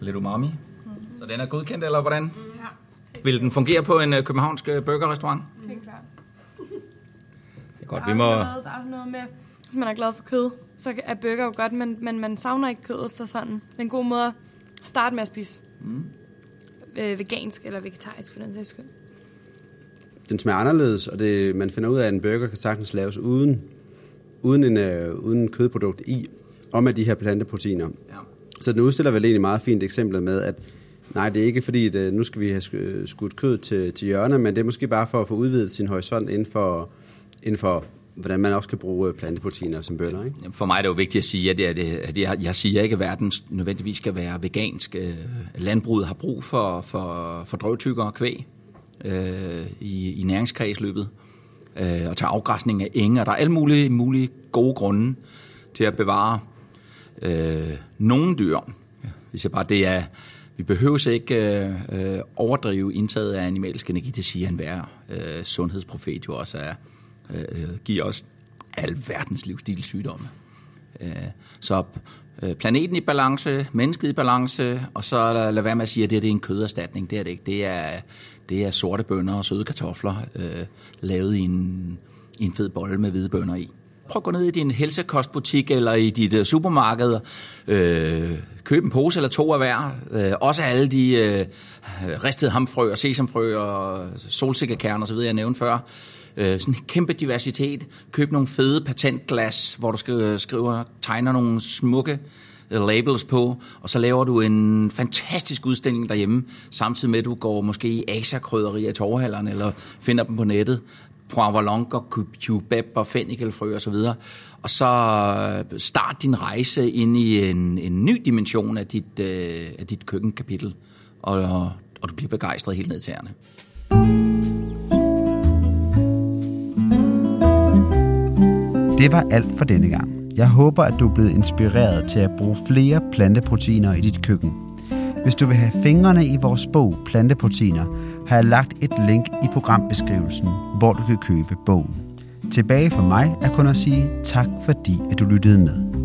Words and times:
Lidt 0.00 0.16
umami. 0.16 0.46
Mm. 0.46 1.18
Så 1.18 1.26
den 1.26 1.40
er 1.40 1.46
godkendt, 1.46 1.84
eller 1.84 2.00
hvordan? 2.00 2.22
Mm. 2.22 2.30
Ja. 2.32 3.20
Vil 3.24 3.40
den 3.40 3.50
fungere 3.50 3.82
på 3.82 4.00
en 4.00 4.12
uh, 4.12 4.24
københavnsk 4.24 4.68
uh, 4.68 4.84
burgerrestaurant? 4.84 5.42
Mm. 5.62 5.68
Helt 5.68 5.82
klart. 5.82 6.02
Det 6.58 7.82
er 7.82 7.86
godt, 7.86 8.02
der 8.02 8.08
er 8.08 8.12
vi 8.12 8.18
må... 8.18 8.24
Noget, 8.24 8.64
der 8.64 8.70
er 8.70 8.76
også 8.76 8.88
noget 8.88 9.08
med, 9.08 9.22
hvis 9.64 9.74
man 9.74 9.88
er 9.88 9.94
glad 9.94 10.12
for 10.12 10.22
kød, 10.22 10.50
så 10.76 10.94
er 11.04 11.14
burger 11.14 11.44
jo 11.44 11.52
godt, 11.56 11.72
men, 11.72 11.96
men 12.00 12.18
man 12.18 12.36
savner 12.36 12.68
ikke 12.68 12.82
kødet, 12.82 13.14
så 13.14 13.26
sådan. 13.26 13.54
Det 13.54 13.78
er 13.78 13.82
en 13.82 13.88
god 13.88 14.04
måde 14.04 14.26
at 14.26 14.32
starte 14.82 15.14
med 15.14 15.22
at 15.22 15.26
spise 15.26 15.62
mm. 15.80 16.04
øh, 16.96 17.18
vegansk 17.18 17.64
eller 17.64 17.80
vegetarisk, 17.80 18.32
for 18.32 18.40
den 18.40 18.54
sags 18.54 18.68
skyld 18.68 18.84
den 20.28 20.38
smager 20.38 20.58
anderledes, 20.58 21.08
og 21.08 21.18
det, 21.18 21.56
man 21.56 21.70
finder 21.70 21.90
ud 21.90 21.96
af, 21.96 22.06
at 22.06 22.14
en 22.14 22.20
burger 22.20 22.46
kan 22.46 22.56
sagtens 22.56 22.94
laves 22.94 23.18
uden, 23.18 23.60
uden, 24.42 24.64
en, 24.64 24.76
uh, 24.76 25.14
uden 25.18 25.48
kødprodukt 25.48 26.00
i, 26.06 26.28
og 26.72 26.84
med 26.84 26.94
de 26.94 27.04
her 27.04 27.14
planteproteiner. 27.14 27.88
Ja. 28.08 28.14
Så 28.60 28.72
den 28.72 28.80
udstiller 28.80 29.10
vel 29.10 29.24
egentlig 29.24 29.40
meget 29.40 29.60
fint 29.60 29.82
eksemplet 29.82 30.22
med, 30.22 30.42
at 30.42 30.54
nej, 31.14 31.28
det 31.28 31.42
er 31.42 31.46
ikke 31.46 31.62
fordi, 31.62 31.96
at 31.96 32.14
nu 32.14 32.22
skal 32.22 32.40
vi 32.40 32.50
have 32.50 32.62
skudt 33.06 33.36
kød 33.36 33.58
til, 33.58 33.92
til 33.92 34.06
hjørne, 34.06 34.38
men 34.38 34.54
det 34.54 34.60
er 34.60 34.64
måske 34.64 34.88
bare 34.88 35.06
for 35.06 35.20
at 35.20 35.28
få 35.28 35.34
udvidet 35.34 35.70
sin 35.70 35.86
horisont 35.86 36.28
inden 36.28 36.46
for, 36.46 36.90
inden 37.42 37.58
for 37.58 37.84
hvordan 38.14 38.40
man 38.40 38.52
også 38.52 38.68
kan 38.68 38.78
bruge 38.78 39.12
planteproteiner 39.12 39.80
som 39.80 39.96
bønder. 39.96 40.24
Ikke? 40.24 40.36
For 40.52 40.66
mig 40.66 40.78
er 40.78 40.82
det 40.82 40.88
jo 40.88 40.92
vigtigt 40.92 41.22
at 41.22 41.24
sige, 41.24 41.50
at, 41.50 41.58
det, 41.58 41.66
at 42.04 42.18
jeg, 42.18 42.36
jeg 42.42 42.54
siger 42.54 42.82
ikke, 42.82 42.92
at 42.92 43.00
verden 43.00 43.32
nødvendigvis 43.50 43.96
skal 43.96 44.14
være 44.14 44.42
vegansk. 44.42 44.96
Landbruget 45.58 46.06
har 46.06 46.14
brug 46.14 46.44
for, 46.44 46.80
for, 46.80 47.42
for 47.46 47.56
drøvtykker 47.56 48.04
og 48.04 48.14
kvæg 48.14 48.46
øh, 49.06 49.66
i, 49.80 50.20
i 50.20 50.22
næringskredsløbet 50.22 51.08
øh, 51.76 52.08
og 52.08 52.16
tage 52.16 52.28
afgræsning 52.28 52.82
af 52.82 52.90
enge. 52.94 53.20
Og 53.20 53.26
der 53.26 53.32
er 53.32 53.36
alle 53.36 53.52
mulige, 53.52 53.90
mulige 53.90 54.28
gode 54.52 54.74
grunde 54.74 55.14
til 55.74 55.84
at 55.84 55.96
bevare 55.96 56.38
øh, 57.22 57.76
nogle 57.98 58.36
dyr. 58.36 58.58
Hvis 59.30 59.44
jeg 59.44 59.52
bare 59.52 59.64
det 59.68 59.86
er, 59.86 60.02
vi 60.56 60.62
behøver 60.62 61.08
ikke 61.08 61.66
øh, 61.92 62.20
overdrive 62.36 62.94
indtaget 62.94 63.32
af 63.32 63.46
animalsk 63.46 63.90
energi, 63.90 64.10
det 64.10 64.24
siger 64.24 64.48
enhver 64.48 64.90
øh, 65.08 65.44
sundhedsprofet 65.44 66.28
jo 66.28 66.36
også 66.36 66.58
er, 66.58 66.74
øh, 67.30 67.78
giver 67.84 68.04
os 68.04 68.24
alverdens 68.76 69.46
livsstilssygdomme. 69.46 70.28
Øh, 71.00 71.16
så 71.60 71.78
øh, 71.78 71.84
Øh, 72.42 72.54
planeten 72.54 72.96
i 72.96 73.00
balance, 73.00 73.66
mennesket 73.72 74.08
i 74.08 74.12
balance, 74.12 74.80
og 74.94 75.04
så 75.04 75.50
lad 75.52 75.62
være 75.62 75.76
med 75.76 75.82
at 75.82 75.88
sige, 75.88 76.04
at 76.04 76.10
det, 76.10 76.22
det 76.22 76.28
er 76.28 76.32
en 76.32 76.40
køderstatning. 76.40 77.10
Det 77.10 77.18
er 77.18 77.22
det 77.22 77.30
ikke. 77.30 77.42
Det 77.46 77.66
er, 77.66 78.00
det 78.48 78.64
er 78.64 78.70
sorte 78.70 79.04
bønner 79.04 79.34
og 79.34 79.44
søde 79.44 79.64
kartofler, 79.64 80.14
øh, 80.34 80.66
lavet 81.00 81.36
i 81.36 81.40
en, 81.40 81.98
i 82.38 82.44
en 82.44 82.54
fed 82.54 82.68
bolle 82.68 82.98
med 82.98 83.10
hvide 83.10 83.28
bønner 83.28 83.54
i. 83.54 83.70
Prøv 84.10 84.20
at 84.20 84.22
gå 84.22 84.30
ned 84.30 84.42
i 84.42 84.50
din 84.50 84.70
helsekostbutik 84.70 85.70
eller 85.70 85.92
i 85.92 86.10
dit 86.10 86.34
uh, 86.34 86.42
supermarked, 86.42 87.20
øh, 87.66 88.38
køb 88.64 88.84
en 88.84 88.90
pose 88.90 89.18
eller 89.18 89.28
to 89.28 89.52
af 89.52 89.58
hver. 89.58 89.90
Øh, 90.10 90.32
også 90.40 90.62
alle 90.62 90.86
de 90.86 91.14
øh, 91.14 91.46
ristede 92.24 92.50
hamfrø 92.50 92.92
og 92.92 92.98
sesamfrø 92.98 93.56
og 93.56 94.08
solsikkekerner 94.16 95.02
osv., 95.02 95.16
jeg 95.16 95.32
nævnte 95.32 95.58
før. 95.58 95.78
Øh, 96.36 96.60
sådan 96.60 96.74
en 96.74 96.80
kæmpe 96.86 97.12
diversitet. 97.12 97.86
Køb 98.12 98.32
nogle 98.32 98.46
fede 98.46 98.80
patentglas, 98.80 99.74
hvor 99.74 99.90
du 99.90 99.98
skal 99.98 100.38
skrive 100.38 100.84
tegner 101.02 101.32
nogle 101.32 101.60
smukke 101.60 102.18
øh, 102.70 102.86
labels 102.86 103.24
på, 103.24 103.56
og 103.80 103.90
så 103.90 103.98
laver 103.98 104.24
du 104.24 104.40
en 104.40 104.90
fantastisk 104.90 105.66
udstilling 105.66 106.08
derhjemme, 106.08 106.44
samtidig 106.70 107.10
med 107.10 107.18
at 107.18 107.24
du 107.24 107.34
går 107.34 107.60
måske 107.60 107.88
i 107.88 108.04
Asia-krydderier 108.08 108.90
i 108.90 108.92
torvehallerne, 108.92 109.50
eller 109.50 109.72
finder 110.00 110.24
dem 110.24 110.36
på 110.36 110.44
nettet, 110.44 110.80
poivre 111.28 111.86
og 111.92 112.06
cubeb 112.40 112.86
og 112.94 113.06
fennikelfrø 113.06 113.74
og 113.74 113.80
så 113.80 113.90
videre. 113.90 114.14
Og 114.62 114.70
så 114.70 114.86
øh, 115.72 115.80
start 115.80 116.22
din 116.22 116.42
rejse 116.42 116.90
ind 116.90 117.16
i 117.16 117.50
en, 117.50 117.78
en 117.78 118.04
ny 118.04 118.22
dimension 118.24 118.78
af 118.78 118.86
dit, 118.86 119.20
øh, 119.20 119.66
af 119.78 119.86
dit 119.86 120.06
køkkenkapitel, 120.06 120.74
og, 121.22 121.70
og 122.00 122.08
du 122.08 122.14
bliver 122.14 122.28
begejstret 122.28 122.76
helt 122.76 122.88
ned 122.88 123.00
til 123.00 123.12
ærne. 123.12 124.25
Det 128.98 129.12
var 129.12 129.24
alt 129.30 129.58
for 129.58 129.64
denne 129.64 129.88
gang. 129.88 130.10
Jeg 130.36 130.48
håber, 130.48 130.82
at 130.82 130.94
du 130.98 131.08
er 131.08 131.14
blevet 131.14 131.30
inspireret 131.30 132.08
til 132.08 132.18
at 132.18 132.30
bruge 132.38 132.56
flere 132.66 133.00
planteproteiner 133.12 133.94
i 133.94 134.00
dit 134.00 134.22
køkken. 134.22 134.52
Hvis 135.22 135.34
du 135.34 135.46
vil 135.46 135.56
have 135.56 135.82
fingrene 135.82 136.26
i 136.26 136.36
vores 136.36 136.66
bog 136.72 136.98
Planteproteiner, 137.06 137.84
har 138.28 138.36
jeg 138.36 138.44
lagt 138.44 138.74
et 138.80 138.92
link 139.06 139.26
i 139.42 139.46
programbeskrivelsen, 139.52 140.48
hvor 140.78 140.92
du 140.92 141.02
kan 141.06 141.16
købe 141.16 141.56
bogen. 141.66 141.96
Tilbage 142.50 142.90
for 142.90 143.02
mig 143.02 143.34
er 143.42 143.48
kun 143.48 143.66
at 143.66 143.76
sige 143.76 144.08
tak, 144.24 144.48
fordi 144.64 145.00
at 145.10 145.18
du 145.18 145.24
lyttede 145.24 145.58
med. 145.58 145.95